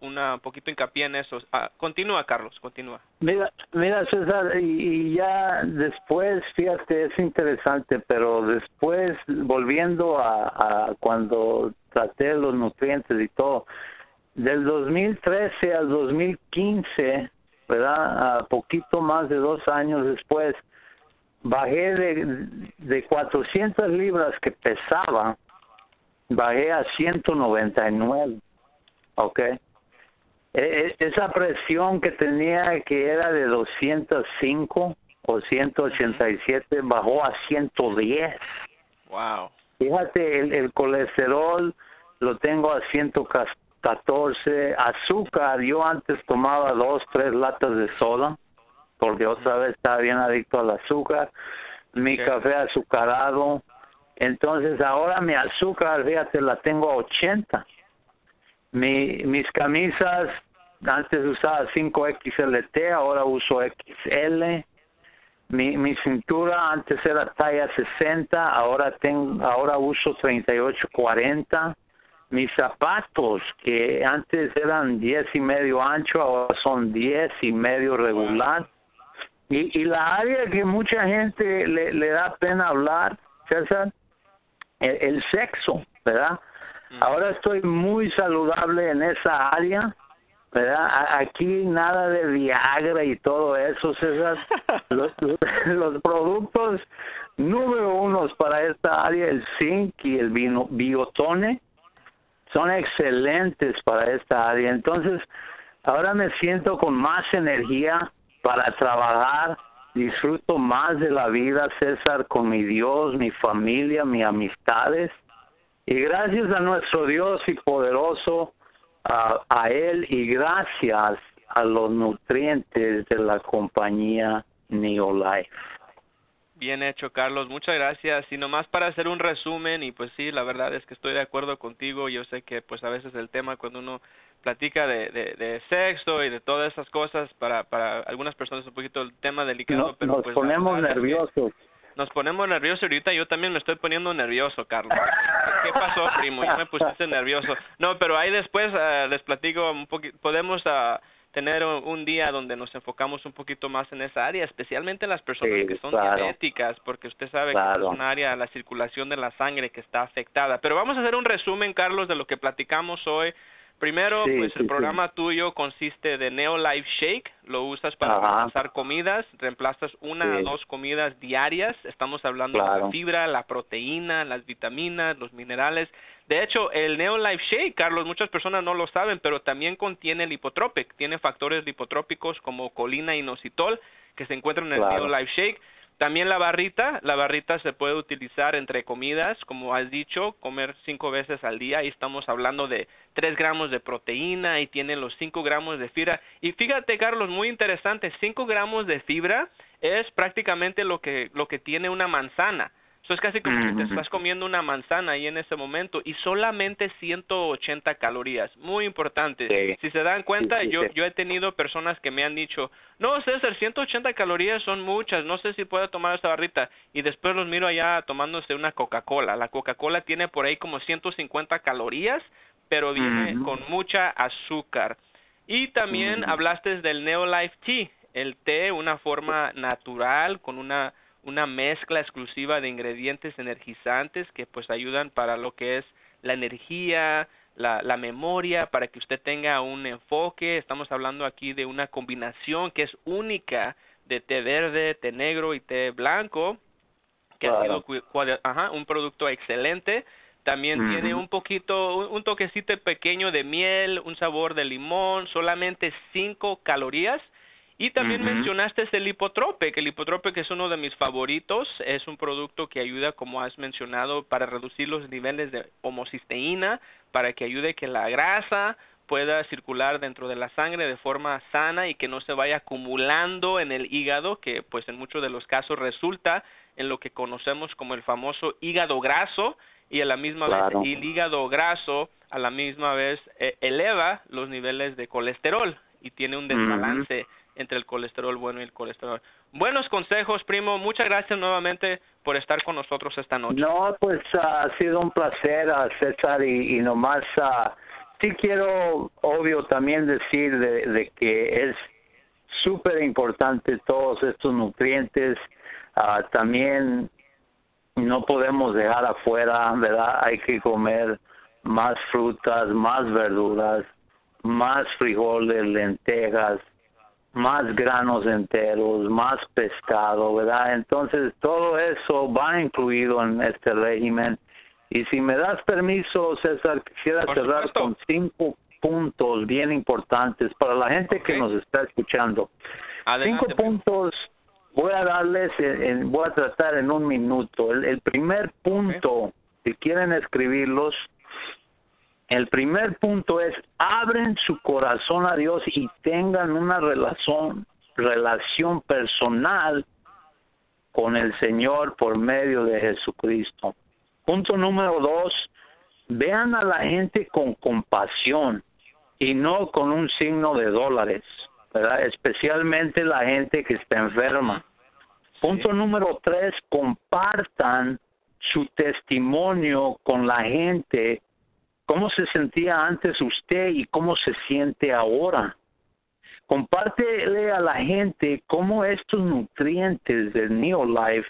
una 0.00 0.38
poquito 0.38 0.70
hincapié 0.70 1.06
en 1.06 1.16
eso. 1.16 1.38
Ah, 1.52 1.70
continúa, 1.76 2.24
Carlos, 2.24 2.58
continúa. 2.60 3.00
Mira, 3.20 3.52
mira 3.72 4.06
César, 4.06 4.56
y, 4.60 5.14
ya 5.14 5.62
después, 5.64 6.42
fíjate, 6.54 7.06
es 7.06 7.18
interesante, 7.18 7.98
pero 8.06 8.46
después, 8.46 9.16
volviendo 9.26 10.18
a, 10.18 10.88
a 10.88 10.94
cuando 11.00 11.72
traté 11.92 12.34
los 12.34 12.54
nutrientes 12.54 13.20
y 13.20 13.28
todo, 13.28 13.66
del 14.34 14.64
2013 14.64 15.74
al 15.74 15.88
2015, 15.88 17.30
¿verdad? 17.68 18.38
A 18.38 18.46
poquito 18.46 19.00
más 19.00 19.28
de 19.28 19.36
dos 19.36 19.66
años 19.68 20.06
después, 20.06 20.54
bajé 21.42 21.94
de, 21.94 22.68
de 22.78 23.04
400 23.04 23.88
libras 23.90 24.34
que 24.40 24.52
pesaba 24.52 25.36
bajé 26.30 26.72
a 26.72 26.84
199, 26.96 28.38
¿ok? 29.16 29.38
E, 29.38 29.58
e, 30.54 30.96
esa 30.98 31.28
presión 31.28 32.00
que 32.00 32.12
tenía 32.12 32.80
que 32.80 33.10
era 33.10 33.30
de 33.32 33.44
205 33.44 34.96
o 35.26 35.40
187 35.40 36.80
bajó 36.82 37.24
a 37.24 37.32
110. 37.48 38.34
Wow. 39.10 39.50
Fíjate, 39.78 40.40
el, 40.40 40.52
el 40.52 40.72
colesterol 40.72 41.74
lo 42.20 42.36
tengo 42.38 42.72
a 42.72 42.80
114, 42.90 44.74
azúcar, 44.76 45.60
yo 45.60 45.84
antes 45.84 46.18
tomaba 46.26 46.72
dos, 46.72 47.02
tres 47.12 47.32
latas 47.32 47.76
de 47.76 47.88
soda, 47.98 48.36
porque 48.98 49.26
otra 49.26 49.56
vez 49.56 49.70
estaba 49.70 49.98
bien 49.98 50.18
adicto 50.18 50.60
al 50.60 50.70
azúcar, 50.70 51.30
mi 51.94 52.16
café 52.18 52.54
azucarado, 52.54 53.62
entonces 54.20 54.78
ahora 54.82 55.18
mi 55.22 55.34
azúcar, 55.34 56.04
fíjate, 56.04 56.42
la 56.42 56.56
tengo 56.56 56.90
a 56.90 56.96
80. 56.96 57.66
Mi, 58.72 59.24
mis 59.24 59.50
camisas, 59.52 60.28
antes 60.86 61.24
usaba 61.24 61.66
5XLT, 61.70 62.92
ahora 62.92 63.24
uso 63.24 63.62
XL. 63.62 64.62
Mi, 65.48 65.76
mi 65.76 65.96
cintura 66.04 66.70
antes 66.70 67.04
era 67.04 67.32
talla 67.32 67.66
60, 67.74 68.50
ahora 68.50 68.92
tengo, 69.00 69.42
ahora 69.42 69.78
uso 69.78 70.14
38-40. 70.18 71.74
Mis 72.28 72.50
zapatos, 72.54 73.40
que 73.64 74.04
antes 74.04 74.54
eran 74.54 75.00
10 75.00 75.34
y 75.34 75.40
medio 75.40 75.82
ancho, 75.82 76.20
ahora 76.20 76.54
son 76.62 76.92
10 76.92 77.32
y 77.40 77.52
medio 77.52 77.96
regular. 77.96 78.68
Y, 79.48 79.80
y 79.80 79.84
la 79.84 80.16
área 80.16 80.44
que 80.44 80.62
mucha 80.62 81.06
gente 81.06 81.66
le, 81.66 81.94
le 81.94 82.10
da 82.10 82.36
pena 82.38 82.68
hablar, 82.68 83.18
César, 83.48 83.90
el, 84.80 85.22
sexo, 85.30 85.84
¿verdad? 86.04 86.38
Ahora 87.00 87.30
estoy 87.30 87.62
muy 87.62 88.10
saludable 88.12 88.90
en 88.90 89.02
esa 89.02 89.50
área, 89.50 89.94
¿verdad? 90.52 91.20
Aquí 91.20 91.64
nada 91.64 92.08
de 92.08 92.26
Viagra 92.26 93.04
y 93.04 93.16
todo 93.16 93.56
eso, 93.56 93.94
César. 93.94 94.36
los, 94.88 95.12
los 95.66 96.02
productos 96.02 96.80
número 97.36 97.94
uno 97.94 98.26
para 98.36 98.62
esta 98.62 99.06
área, 99.06 99.28
el 99.28 99.44
zinc 99.58 99.94
y 100.04 100.18
el 100.18 100.30
vino, 100.30 100.66
biotone, 100.70 101.60
son 102.52 102.70
excelentes 102.70 103.76
para 103.84 104.10
esta 104.12 104.50
área. 104.50 104.70
Entonces, 104.70 105.20
ahora 105.84 106.14
me 106.14 106.30
siento 106.38 106.76
con 106.76 106.94
más 106.94 107.24
energía 107.32 108.10
para 108.42 108.74
trabajar 108.76 109.56
disfruto 109.94 110.58
más 110.58 110.98
de 110.98 111.10
la 111.10 111.28
vida, 111.28 111.68
César, 111.78 112.26
con 112.26 112.48
mi 112.48 112.62
Dios, 112.62 113.16
mi 113.16 113.30
familia, 113.30 114.04
mis 114.04 114.24
amistades. 114.24 115.10
Y 115.86 116.00
gracias 116.00 116.50
a 116.52 116.60
nuestro 116.60 117.06
Dios 117.06 117.40
y 117.46 117.54
poderoso, 117.54 118.52
a, 119.04 119.40
a 119.48 119.70
Él 119.70 120.06
y 120.08 120.26
gracias 120.26 121.18
a 121.48 121.64
los 121.64 121.90
nutrientes 121.90 123.06
de 123.06 123.16
la 123.16 123.40
compañía 123.40 124.44
Neolife. 124.68 125.50
Bien 126.60 126.82
hecho, 126.82 127.10
Carlos. 127.10 127.48
Muchas 127.48 127.74
gracias. 127.74 128.30
Y 128.30 128.36
nomás 128.36 128.66
para 128.66 128.88
hacer 128.88 129.08
un 129.08 129.18
resumen, 129.18 129.82
y 129.82 129.92
pues 129.92 130.12
sí, 130.14 130.30
la 130.30 130.42
verdad 130.42 130.74
es 130.74 130.84
que 130.84 130.92
estoy 130.92 131.14
de 131.14 131.22
acuerdo 131.22 131.58
contigo. 131.58 132.10
Yo 132.10 132.22
sé 132.24 132.42
que 132.42 132.60
pues 132.60 132.84
a 132.84 132.90
veces 132.90 133.14
el 133.14 133.30
tema 133.30 133.56
cuando 133.56 133.78
uno 133.78 134.02
platica 134.42 134.86
de, 134.86 135.08
de, 135.08 135.62
sexo 135.70 136.22
y 136.22 136.28
de 136.28 136.40
todas 136.40 136.70
esas 136.70 136.88
cosas, 136.90 137.32
para, 137.38 137.64
para 137.64 138.00
algunas 138.00 138.34
personas 138.34 138.64
es 138.64 138.68
un 138.68 138.74
poquito 138.74 139.00
el 139.00 139.14
tema 139.20 139.46
delicado, 139.46 139.96
pero 139.98 140.12
nos 140.12 140.22
pues 140.22 140.34
ponemos 140.34 140.78
nerviosos. 140.82 141.52
Nos 141.96 142.10
ponemos 142.10 142.46
nerviosos 142.46 142.82
ahorita 142.82 143.12
yo 143.14 143.26
también 143.26 143.54
me 143.54 143.58
estoy 143.58 143.76
poniendo 143.76 144.12
nervioso, 144.12 144.66
Carlos. 144.66 144.96
¿Qué 145.62 145.72
pasó, 145.72 146.08
primo? 146.18 146.44
Ya 146.44 146.58
me 146.58 146.66
pusiste 146.66 147.06
nervioso. 147.06 147.54
No, 147.78 147.98
pero 147.98 148.18
ahí 148.18 148.30
después 148.30 148.70
uh, 148.74 149.08
les 149.08 149.22
platico 149.22 149.70
un 149.70 149.86
poquito, 149.86 150.18
podemos... 150.20 150.62
Uh, 150.66 150.98
tener 151.32 151.64
un 151.64 152.04
día 152.04 152.30
donde 152.32 152.56
nos 152.56 152.74
enfocamos 152.74 153.24
un 153.24 153.32
poquito 153.32 153.68
más 153.68 153.90
en 153.92 154.02
esa 154.02 154.26
área, 154.26 154.44
especialmente 154.44 155.04
en 155.04 155.10
las 155.10 155.22
personas 155.22 155.66
que 155.66 155.76
son 155.76 155.92
diabéticas, 155.92 156.78
porque 156.80 157.08
usted 157.08 157.30
sabe 157.30 157.52
que 157.52 157.58
es 157.58 157.86
un 157.86 158.00
área, 158.00 158.34
la 158.36 158.48
circulación 158.48 159.08
de 159.08 159.16
la 159.16 159.30
sangre 159.32 159.70
que 159.70 159.80
está 159.80 160.02
afectada. 160.02 160.58
Pero 160.58 160.74
vamos 160.74 160.96
a 160.96 161.00
hacer 161.00 161.14
un 161.14 161.24
resumen, 161.24 161.72
Carlos, 161.72 162.08
de 162.08 162.16
lo 162.16 162.26
que 162.26 162.36
platicamos 162.36 163.06
hoy. 163.06 163.32
Primero, 163.80 164.24
pues 164.24 164.54
el 164.56 164.66
programa 164.66 165.08
tuyo 165.12 165.54
consiste 165.54 166.18
de 166.18 166.30
Neo 166.30 166.58
Life 166.58 166.86
Shake, 167.00 167.32
lo 167.44 167.64
usas 167.64 167.96
para 167.96 168.20
reemplazar 168.20 168.72
comidas, 168.72 169.24
reemplazas 169.38 169.90
una 170.02 170.36
o 170.36 170.42
dos 170.42 170.66
comidas 170.66 171.18
diarias, 171.18 171.74
estamos 171.84 172.22
hablando 172.26 172.62
de 172.62 172.80
la 172.80 172.90
fibra, 172.90 173.26
la 173.26 173.46
proteína, 173.46 174.26
las 174.26 174.44
vitaminas, 174.44 175.18
los 175.18 175.32
minerales. 175.32 175.88
De 176.28 176.42
hecho, 176.42 176.70
el 176.72 176.98
Neo 176.98 177.16
Life 177.16 177.42
Shake, 177.50 177.74
Carlos, 177.74 178.04
muchas 178.04 178.28
personas 178.28 178.62
no 178.62 178.74
lo 178.74 178.86
saben, 178.88 179.18
pero 179.18 179.40
también 179.40 179.76
contiene 179.76 180.26
lipotropic, 180.26 180.94
tiene 180.96 181.18
factores 181.18 181.64
lipotrópicos 181.64 182.38
como 182.42 182.74
colina 182.74 183.16
y 183.16 183.20
inositol 183.20 183.80
que 184.14 184.26
se 184.26 184.34
encuentran 184.34 184.66
en 184.66 184.74
el 184.74 184.88
Neo 184.90 185.08
Life 185.08 185.32
Shake 185.34 185.60
También 186.00 186.30
la 186.30 186.38
barrita, 186.38 186.98
la 187.02 187.14
barrita 187.14 187.58
se 187.58 187.74
puede 187.74 187.92
utilizar 187.92 188.54
entre 188.54 188.84
comidas, 188.84 189.36
como 189.44 189.74
has 189.74 189.90
dicho, 189.90 190.32
comer 190.40 190.74
cinco 190.86 191.10
veces 191.10 191.44
al 191.44 191.58
día 191.58 191.82
y 191.82 191.88
estamos 191.88 192.26
hablando 192.26 192.68
de 192.68 192.88
tres 193.12 193.36
gramos 193.36 193.70
de 193.70 193.80
proteína 193.80 194.62
y 194.62 194.66
tiene 194.68 194.96
los 194.96 195.14
cinco 195.18 195.42
gramos 195.42 195.78
de 195.78 195.90
fibra. 195.90 196.18
Y 196.40 196.52
fíjate, 196.52 196.96
Carlos, 196.96 197.28
muy 197.28 197.50
interesante, 197.50 198.10
cinco 198.18 198.46
gramos 198.46 198.86
de 198.86 199.00
fibra 199.00 199.50
es 199.82 200.10
prácticamente 200.12 200.84
lo 200.84 201.02
que, 201.02 201.28
lo 201.34 201.46
que 201.48 201.58
tiene 201.58 201.90
una 201.90 202.08
manzana. 202.08 202.72
Eso 203.10 203.16
es 203.16 203.20
casi 203.22 203.40
como 203.40 203.60
si 203.68 203.74
te 203.74 203.82
estás 203.82 204.08
comiendo 204.08 204.46
una 204.46 204.62
manzana 204.62 205.12
ahí 205.12 205.26
en 205.26 205.36
ese 205.36 205.56
momento 205.56 206.00
y 206.04 206.14
solamente 206.22 206.88
180 207.00 207.96
calorías. 207.96 208.56
Muy 208.58 208.84
importante. 208.84 209.76
Si 209.80 209.90
se 209.90 210.04
dan 210.04 210.22
cuenta, 210.22 210.62
yo, 210.62 210.84
yo 210.94 211.04
he 211.04 211.10
tenido 211.10 211.50
personas 211.56 211.98
que 211.98 212.12
me 212.12 212.22
han 212.22 212.36
dicho, 212.36 212.70
no, 213.00 213.20
César, 213.22 213.56
180 213.56 214.12
calorías 214.12 214.62
son 214.62 214.82
muchas, 214.82 215.24
no 215.24 215.38
sé 215.38 215.54
si 215.54 215.64
puedo 215.64 215.90
tomar 215.90 216.14
esta 216.14 216.28
barrita. 216.28 216.70
Y 216.92 217.02
después 217.02 217.34
los 217.34 217.48
miro 217.48 217.66
allá 217.66 218.00
tomándose 218.02 218.54
una 218.54 218.70
Coca-Cola. 218.70 219.34
La 219.34 219.48
Coca-Cola 219.48 220.02
tiene 220.02 220.28
por 220.28 220.46
ahí 220.46 220.56
como 220.56 220.78
150 220.78 221.58
calorías, 221.58 222.22
pero 222.68 222.92
viene 222.92 223.42
con 223.42 223.58
mucha 223.66 224.10
azúcar. 224.10 224.96
Y 225.48 225.66
también 225.72 226.22
hablaste 226.22 226.80
del 226.80 227.04
Neolife 227.04 227.56
Tea, 227.66 227.88
el 228.14 228.36
té, 228.36 228.70
una 228.70 228.98
forma 228.98 229.50
natural 229.54 230.40
con 230.40 230.58
una 230.58 230.94
una 231.22 231.46
mezcla 231.46 232.00
exclusiva 232.00 232.60
de 232.60 232.68
ingredientes 232.68 233.38
energizantes 233.38 234.30
que 234.32 234.46
pues 234.46 234.70
ayudan 234.70 235.10
para 235.10 235.36
lo 235.36 235.52
que 235.52 235.78
es 235.78 235.84
la 236.22 236.34
energía, 236.34 237.28
la, 237.56 237.82
la 237.82 237.96
memoria, 237.96 238.66
para 238.66 238.88
que 238.88 238.98
usted 238.98 239.20
tenga 239.20 239.60
un 239.60 239.86
enfoque. 239.86 240.58
Estamos 240.58 240.90
hablando 240.92 241.24
aquí 241.24 241.52
de 241.52 241.66
una 241.66 241.86
combinación 241.88 242.70
que 242.70 242.82
es 242.82 242.96
única 243.04 243.76
de 244.06 244.20
té 244.20 244.40
verde, 244.40 244.94
té 244.94 245.12
negro 245.12 245.54
y 245.54 245.60
té 245.60 245.90
blanco, 245.90 246.56
que 247.38 247.48
ha 247.48 247.62
sido 247.62 247.84
ajá, 248.42 248.70
un 248.70 248.84
producto 248.84 249.28
excelente. 249.28 250.04
También 250.42 250.78
tiene 250.90 251.14
un 251.14 251.28
poquito, 251.28 252.08
un 252.08 252.24
toquecito 252.24 252.76
pequeño 252.78 253.30
de 253.30 253.44
miel, 253.44 254.00
un 254.04 254.16
sabor 254.16 254.54
de 254.54 254.64
limón, 254.64 255.26
solamente 255.28 255.92
cinco 256.12 256.60
calorías 256.62 257.20
y 257.80 257.92
también 257.92 258.22
mencionaste 258.22 258.86
el 258.92 259.08
hipotrope, 259.08 259.72
que 259.72 259.80
el 259.80 259.88
hipotrope 259.88 260.34
que 260.34 260.40
es 260.40 260.50
uno 260.50 260.68
de 260.68 260.76
mis 260.76 260.94
favoritos, 260.96 261.66
es 261.86 262.06
un 262.06 262.18
producto 262.18 262.66
que 262.66 262.78
ayuda, 262.78 263.12
como 263.12 263.40
has 263.40 263.56
mencionado, 263.56 264.22
para 264.22 264.44
reducir 264.44 264.86
los 264.86 265.08
niveles 265.08 265.50
de 265.50 265.64
homocisteína, 265.80 266.78
para 267.10 267.32
que 267.32 267.46
ayude 267.46 267.72
que 267.72 267.86
la 267.86 268.10
grasa 268.10 268.76
pueda 269.06 269.42
circular 269.44 269.98
dentro 269.98 270.28
de 270.28 270.36
la 270.36 270.50
sangre 270.50 270.86
de 270.86 270.98
forma 270.98 271.40
sana 271.52 271.88
y 271.88 271.94
que 271.94 272.06
no 272.06 272.20
se 272.20 272.34
vaya 272.34 272.56
acumulando 272.56 273.60
en 273.60 273.72
el 273.72 273.90
hígado, 273.90 274.40
que 274.40 274.62
pues 274.62 274.86
en 274.86 274.98
muchos 274.98 275.22
de 275.22 275.30
los 275.30 275.46
casos 275.46 275.78
resulta 275.78 276.44
en 276.76 276.90
lo 276.90 276.98
que 276.98 277.08
conocemos 277.08 277.74
como 277.76 277.94
el 277.94 278.02
famoso 278.02 278.56
hígado 278.60 279.00
graso 279.00 279.56
y 279.88 280.02
a 280.02 280.04
la 280.04 280.18
misma 280.18 280.48
vez 280.48 280.74
el 280.84 281.02
hígado 281.02 281.48
graso 281.48 282.10
a 282.28 282.38
la 282.38 282.50
misma 282.50 282.92
vez 282.92 283.18
eh, 283.38 283.56
eleva 283.62 284.20
los 284.28 284.50
niveles 284.50 284.98
de 284.98 285.08
colesterol 285.08 285.78
y 286.02 286.10
tiene 286.10 286.36
un 286.36 286.46
desbalance 286.46 287.26
entre 287.60 287.76
el 287.76 287.84
colesterol 287.84 288.36
bueno 288.36 288.60
y 288.60 288.64
el 288.64 288.72
colesterol. 288.72 289.20
Buenos 289.52 289.88
consejos, 289.88 290.42
primo. 290.44 290.78
Muchas 290.78 291.06
gracias 291.06 291.38
nuevamente 291.38 292.00
por 292.24 292.36
estar 292.36 292.62
con 292.62 292.74
nosotros 292.74 293.16
esta 293.18 293.38
noche. 293.38 293.60
No, 293.60 293.94
pues 294.00 294.20
ha 294.34 294.68
sido 294.78 295.00
un 295.00 295.10
placer, 295.10 295.68
uh, 295.68 295.88
César, 295.98 296.42
y, 296.42 296.80
nomás 296.80 297.22
uh, 297.36 297.70
sí 298.20 298.30
quiero, 298.40 299.10
obvio, 299.20 299.64
también 299.64 300.06
decir 300.06 300.58
de, 300.58 301.12
que 301.16 301.68
es 301.68 301.76
súper 302.64 303.02
importante 303.02 303.78
todos 303.86 304.22
estos 304.22 304.52
nutrientes. 304.54 305.36
Uh, 305.96 306.22
también 306.32 307.10
no 307.96 308.22
podemos 308.22 308.74
dejar 308.74 309.04
afuera, 309.04 309.72
¿verdad? 309.76 310.20
Hay 310.22 310.38
que 310.38 310.60
comer 310.60 311.18
más 311.62 311.96
frutas, 312.10 312.68
más 312.68 313.10
verduras, 313.12 313.84
más 314.42 314.86
frijoles, 314.96 315.66
lentejas, 315.66 316.60
más 317.32 317.64
granos 317.76 318.26
enteros, 318.26 319.08
más 319.08 319.38
pescado, 319.54 320.34
¿verdad? 320.34 320.74
Entonces 320.74 321.32
todo 321.40 321.78
eso 321.78 322.32
va 322.32 322.60
incluido 322.60 323.22
en 323.22 323.40
este 323.42 323.72
régimen. 323.72 324.38
Y 324.90 325.04
si 325.06 325.20
me 325.20 325.36
das 325.36 325.62
permiso, 325.62 326.36
César, 326.42 326.82
quisiera 326.82 327.24
cerrar 327.32 327.72
con 327.72 327.96
cinco 328.06 328.56
puntos 328.80 329.46
bien 329.46 329.70
importantes 329.70 330.52
para 330.58 330.74
la 330.74 330.88
gente 330.88 331.22
que 331.22 331.38
nos 331.38 331.52
está 331.52 331.82
escuchando. 331.82 332.50
cinco 333.22 333.46
puntos 333.56 334.12
voy 334.74 334.92
a 334.92 335.04
darles, 335.04 335.52
voy 336.06 336.28
a 336.28 336.32
tratar 336.32 336.76
en 336.78 336.90
un 336.90 337.06
minuto. 337.06 337.72
El, 337.72 338.00
primer 338.00 338.50
punto, 338.62 339.32
si 339.64 339.74
quieren 339.74 340.12
escribirlos, 340.12 340.94
el 342.30 342.46
primer 342.46 342.96
punto 342.98 343.40
es 343.40 343.54
abren 343.76 344.36
su 344.46 344.58
corazón 344.62 345.26
a 345.26 345.34
Dios 345.34 345.62
y 345.66 345.88
tengan 346.02 346.52
una 346.52 346.78
relación 346.78 347.66
relación 347.96 348.80
personal 348.82 349.84
con 350.92 351.16
el 351.16 351.38
Señor 351.40 351.96
por 351.96 352.16
medio 352.16 352.64
de 352.64 352.80
Jesucristo. 352.80 353.74
Punto 354.24 354.56
número 354.56 355.00
dos, 355.00 355.32
vean 356.08 356.54
a 356.54 356.62
la 356.62 356.78
gente 356.78 357.26
con 357.26 357.54
compasión 357.54 358.62
y 359.18 359.34
no 359.34 359.70
con 359.72 359.90
un 359.90 360.08
signo 360.10 360.54
de 360.54 360.66
dólares, 360.66 361.24
¿verdad? 361.74 362.06
especialmente 362.06 363.04
la 363.04 363.24
gente 363.24 363.64
que 363.64 363.74
está 363.74 363.98
enferma. 363.98 364.64
Punto 365.40 365.72
número 365.72 366.20
tres, 366.22 366.54
compartan 366.68 367.98
su 368.52 368.66
testimonio 368.76 369.98
con 370.04 370.28
la 370.28 370.44
gente 370.44 371.22
cómo 371.90 372.08
se 372.10 372.24
sentía 372.26 372.86
antes 372.86 373.20
usted 373.20 373.70
y 373.70 373.84
cómo 373.86 374.14
se 374.14 374.32
siente 374.46 374.92
ahora. 374.92 375.56
Compártele 376.46 377.50
a 377.50 377.58
la 377.58 377.74
gente 377.74 378.44
cómo 378.46 378.84
estos 378.84 379.18
nutrientes 379.18 380.32
del 380.32 380.60
Neolife 380.60 381.26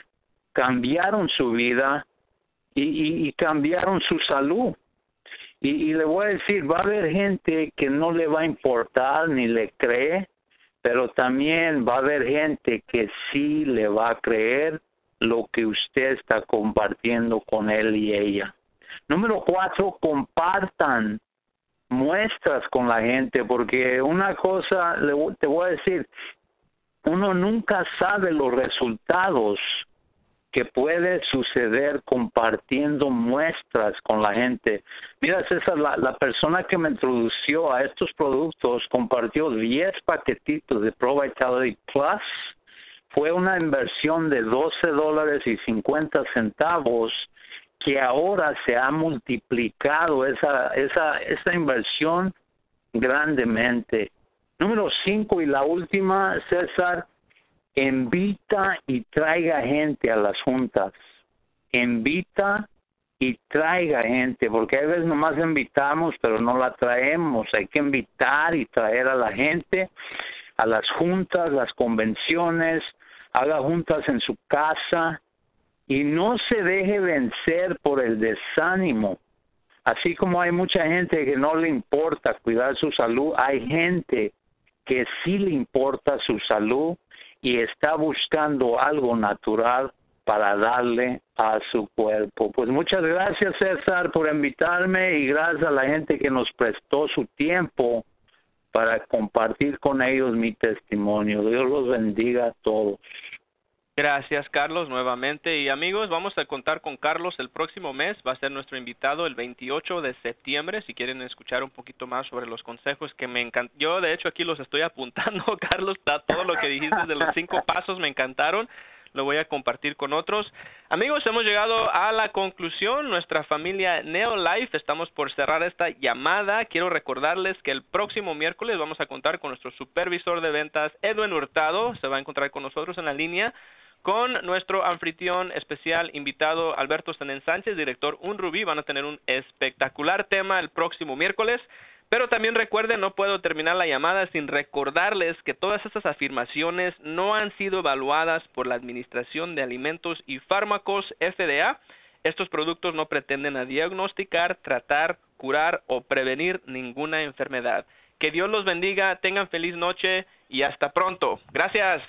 cambiaron 0.53 1.31
su 1.31 1.53
vida 1.53 2.05
y, 2.75 3.33
cambiaron 3.33 4.01
su 4.01 4.19
salud. 4.29 4.75
Y, 5.63 5.71
y, 5.71 5.95
le 5.95 6.05
voy 6.05 6.27
a 6.27 6.29
decir, 6.29 6.71
va 6.71 6.81
a 6.81 6.83
haber 6.83 7.11
gente 7.11 7.73
que 7.75 7.89
no 7.89 8.13
le 8.13 8.27
va 8.27 8.41
a 8.41 8.45
importar 8.45 9.31
ni 9.31 9.49
le 9.49 9.71
cree, 9.79 10.29
pero 10.83 11.09
también 11.09 11.89
va 11.89 11.95
a 11.95 11.99
haber 12.01 12.27
gente 12.27 12.85
que 12.87 13.09
sí 13.33 13.65
le 13.65 13.89
va 13.89 14.11
a 14.11 14.21
creer 14.21 14.79
lo 15.21 15.49
que 15.55 15.65
usted 15.65 16.19
está 16.19 16.43
compartiendo 16.43 17.41
con 17.41 17.71
él 17.71 17.97
y 17.97 18.13
ella. 18.13 18.55
Número 19.09 19.43
cuatro, 19.45 19.97
compartan 20.01 21.21
muestras 21.89 22.67
con 22.71 22.89
la 22.89 23.01
gente, 23.01 23.45
porque 23.45 24.01
una 24.01 24.35
cosa, 24.37 24.97
te 25.39 25.47
voy 25.47 25.67
a 25.67 25.71
decir, 25.73 26.09
uno 27.05 27.35
nunca 27.35 27.85
sabe 27.99 28.33
los 28.33 28.53
resultados 28.53 29.59
que 30.53 30.65
puede 30.65 31.21
suceder 31.31 32.03
compartiendo 32.05 33.09
muestras 33.09 33.95
con 34.03 34.21
la 34.21 34.35
gente. 34.35 34.83
Mira, 35.21 35.47
César, 35.49 35.79
la, 35.79 35.97
la 35.97 36.15
persona 36.15 36.65
que 36.65 36.77
me 36.77 36.91
introdució 36.91 37.73
a 37.73 37.85
estos 37.85 38.13
productos 38.15 38.83
compartió 38.91 39.51
10 39.51 39.93
paquetitos 40.05 40.83
de 40.83 40.93
Pro 40.93 41.21
Vitality 41.21 41.79
Plus. 41.93 42.23
Fue 43.11 43.33
una 43.33 43.59
inversión 43.59 44.29
de 44.29 44.43
12 44.43 44.89
dólares 44.89 45.43
y 45.47 45.57
50 45.59 46.25
centavos 46.35 47.13
que 47.85 48.01
ahora 48.01 48.55
se 48.65 48.77
ha 48.77 48.91
multiplicado 48.91 50.27
esa, 50.27 50.69
esa, 50.69 51.19
esa 51.19 51.55
inversión 51.55 52.33
grandemente. 52.93 54.11
Número 54.59 54.89
cinco 55.05 55.41
y 55.41 55.47
la 55.47 55.63
última, 55.63 56.39
César, 56.49 57.07
invita 57.75 58.79
y 58.87 59.03
traiga 59.05 59.63
gente 59.63 60.11
a 60.11 60.17
las 60.17 60.41
juntas. 60.43 60.93
Invita 61.73 62.69
y 63.19 63.39
traiga 63.49 64.03
gente, 64.03 64.51
porque 64.51 64.79
a 64.79 64.87
veces 64.87 65.07
nomás 65.07 65.39
invitamos, 65.39 66.15
pero 66.21 66.41
no 66.41 66.59
la 66.59 66.73
traemos. 66.75 67.47
Hay 67.55 67.67
que 67.69 67.79
invitar 67.79 68.55
y 68.55 68.67
traer 68.67 69.09
a 69.09 69.15
la 69.15 69.33
gente 69.33 69.89
a 70.61 70.67
las 70.67 70.85
juntas, 70.99 71.51
las 71.53 71.73
convenciones, 71.73 72.83
haga 73.33 73.61
juntas 73.61 74.07
en 74.09 74.21
su 74.21 74.37
casa, 74.47 75.21
y 75.91 76.05
no 76.05 76.37
se 76.49 76.63
deje 76.63 77.01
vencer 77.01 77.77
por 77.83 78.01
el 78.01 78.21
desánimo. 78.21 79.19
Así 79.83 80.15
como 80.15 80.41
hay 80.41 80.53
mucha 80.53 80.87
gente 80.87 81.25
que 81.25 81.37
no 81.37 81.57
le 81.57 81.69
importa 81.69 82.35
cuidar 82.43 82.77
su 82.77 82.93
salud, 82.93 83.35
hay 83.37 83.67
gente 83.67 84.33
que 84.87 85.05
sí 85.25 85.37
le 85.37 85.51
importa 85.51 86.17
su 86.25 86.39
salud 86.47 86.97
y 87.43 87.59
está 87.59 87.97
buscando 87.97 88.81
algo 88.81 89.17
natural 89.17 89.91
para 90.23 90.57
darle 90.57 91.23
a 91.37 91.59
su 91.73 91.89
cuerpo. 91.97 92.53
Pues 92.53 92.69
muchas 92.69 93.03
gracias 93.03 93.53
César 93.59 94.13
por 94.13 94.33
invitarme 94.33 95.19
y 95.19 95.27
gracias 95.27 95.65
a 95.65 95.73
la 95.73 95.87
gente 95.87 96.21
que 96.21 96.31
nos 96.31 96.49
prestó 96.53 97.09
su 97.09 97.27
tiempo 97.35 98.05
para 98.71 99.01
compartir 99.07 99.81
con 99.81 100.03
ellos 100.03 100.37
mi 100.37 100.53
testimonio. 100.53 101.43
Dios 101.43 101.69
los 101.69 101.89
bendiga 101.89 102.47
a 102.47 102.55
todos. 102.63 103.01
Gracias, 103.97 104.49
Carlos, 104.51 104.89
nuevamente. 104.89 105.59
Y 105.59 105.69
amigos, 105.69 106.09
vamos 106.09 106.37
a 106.39 106.47
contar 106.47 106.81
con 106.81 106.97
Carlos 106.97 107.35
el 107.39 107.51
próximo 107.51 107.93
mes. 107.93 108.17
Va 108.27 108.33
a 108.33 108.37
ser 108.37 108.51
nuestro 108.51 108.79
invitado 108.79 109.27
el 109.27 109.35
28 109.35 110.01
de 110.01 110.15
septiembre. 110.23 110.83
Si 110.83 110.95
quieren 110.95 111.21
escuchar 111.23 111.63
un 111.63 111.71
poquito 111.71 112.07
más 112.07 112.27
sobre 112.29 112.47
los 112.47 112.63
consejos 112.63 113.13
que 113.15 113.27
me 113.27 113.43
encantan. 113.43 113.77
Yo, 113.79 114.01
de 114.01 114.15
hecho, 114.15 114.29
aquí 114.29 114.45
los 114.45 114.61
estoy 114.61 114.83
apuntando, 114.83 115.45
Carlos. 115.61 115.97
Está 115.99 116.21
todo 116.21 116.45
lo 116.45 116.55
que 116.57 116.69
dijiste 116.69 117.07
de 117.07 117.15
los 117.15 117.35
cinco 117.35 117.63
pasos 117.67 117.99
me 117.99 118.09
encantaron 118.09 118.69
lo 119.13 119.25
voy 119.25 119.39
a 119.39 119.47
compartir 119.47 119.97
con 119.97 120.13
otros. 120.13 120.47
Amigos, 120.89 121.25
hemos 121.27 121.45
llegado 121.45 121.93
a 121.93 122.13
la 122.13 122.31
conclusión. 122.31 123.11
Nuestra 123.11 123.45
familia 123.45 124.03
Neolife, 124.03 124.77
estamos 124.77 125.11
por 125.11 125.33
cerrar 125.35 125.63
esta 125.63 125.91
llamada. 125.91 126.65
Quiero 126.67 126.91
recordarles 126.91 127.61
que 127.63 127.73
el 127.73 127.83
próximo 127.83 128.35
miércoles 128.35 128.79
vamos 128.79 129.01
a 129.01 129.07
contar 129.07 129.41
con 129.41 129.51
nuestro 129.51 129.71
supervisor 129.73 130.41
de 130.41 130.51
ventas, 130.51 130.93
Edwin 131.03 131.33
Hurtado. 131.33 131.95
Se 131.97 132.09
va 132.09 132.17
a 132.17 132.21
encontrar 132.21 132.51
con 132.51 132.63
nosotros 132.63 132.97
en 132.99 133.07
la 133.07 133.15
línea 133.15 133.53
con 134.03 134.33
nuestro 134.45 134.85
anfitrión 134.85 135.53
especial 135.53 136.11
invitado 136.15 136.79
Alberto 136.79 137.13
Stenén 137.13 137.43
Sánchez, 137.43 137.77
director 137.77 138.17
Unruby. 138.21 138.65
Van 138.65 138.79
a 138.79 138.83
tener 138.83 139.05
un 139.05 139.21
espectacular 139.27 140.25
tema 140.25 140.59
el 140.61 140.71
próximo 140.71 141.17
miércoles. 141.17 141.61
Pero 142.09 142.29
también 142.29 142.57
recuerden, 142.57 143.01
no 143.01 143.15
puedo 143.15 143.41
terminar 143.41 143.77
la 143.77 143.87
llamada 143.87 144.27
sin 144.33 144.49
recordarles 144.49 145.41
que 145.45 145.55
todas 145.55 145.85
estas 145.87 146.05
afirmaciones 146.05 146.93
no 147.01 147.37
han 147.37 147.57
sido 147.57 147.79
evaluadas 147.79 148.43
por 148.49 148.67
la 148.67 148.75
Administración 148.75 149.55
de 149.55 149.63
Alimentos 149.63 150.21
y 150.27 150.41
Fármacos 150.41 151.07
FDA. 151.21 151.79
Estos 152.25 152.49
productos 152.49 152.97
no 152.97 153.07
pretenden 153.07 153.69
diagnosticar, 153.69 154.57
tratar, 154.57 155.19
curar 155.37 155.83
o 155.87 156.01
prevenir 156.01 156.61
ninguna 156.67 157.23
enfermedad. 157.23 157.87
Que 158.19 158.33
Dios 158.33 158.51
los 158.51 158.65
bendiga, 158.65 159.17
tengan 159.23 159.49
feliz 159.49 159.77
noche 159.77 160.27
y 160.49 160.63
hasta 160.63 160.91
pronto. 160.93 161.39
Gracias. 161.53 162.03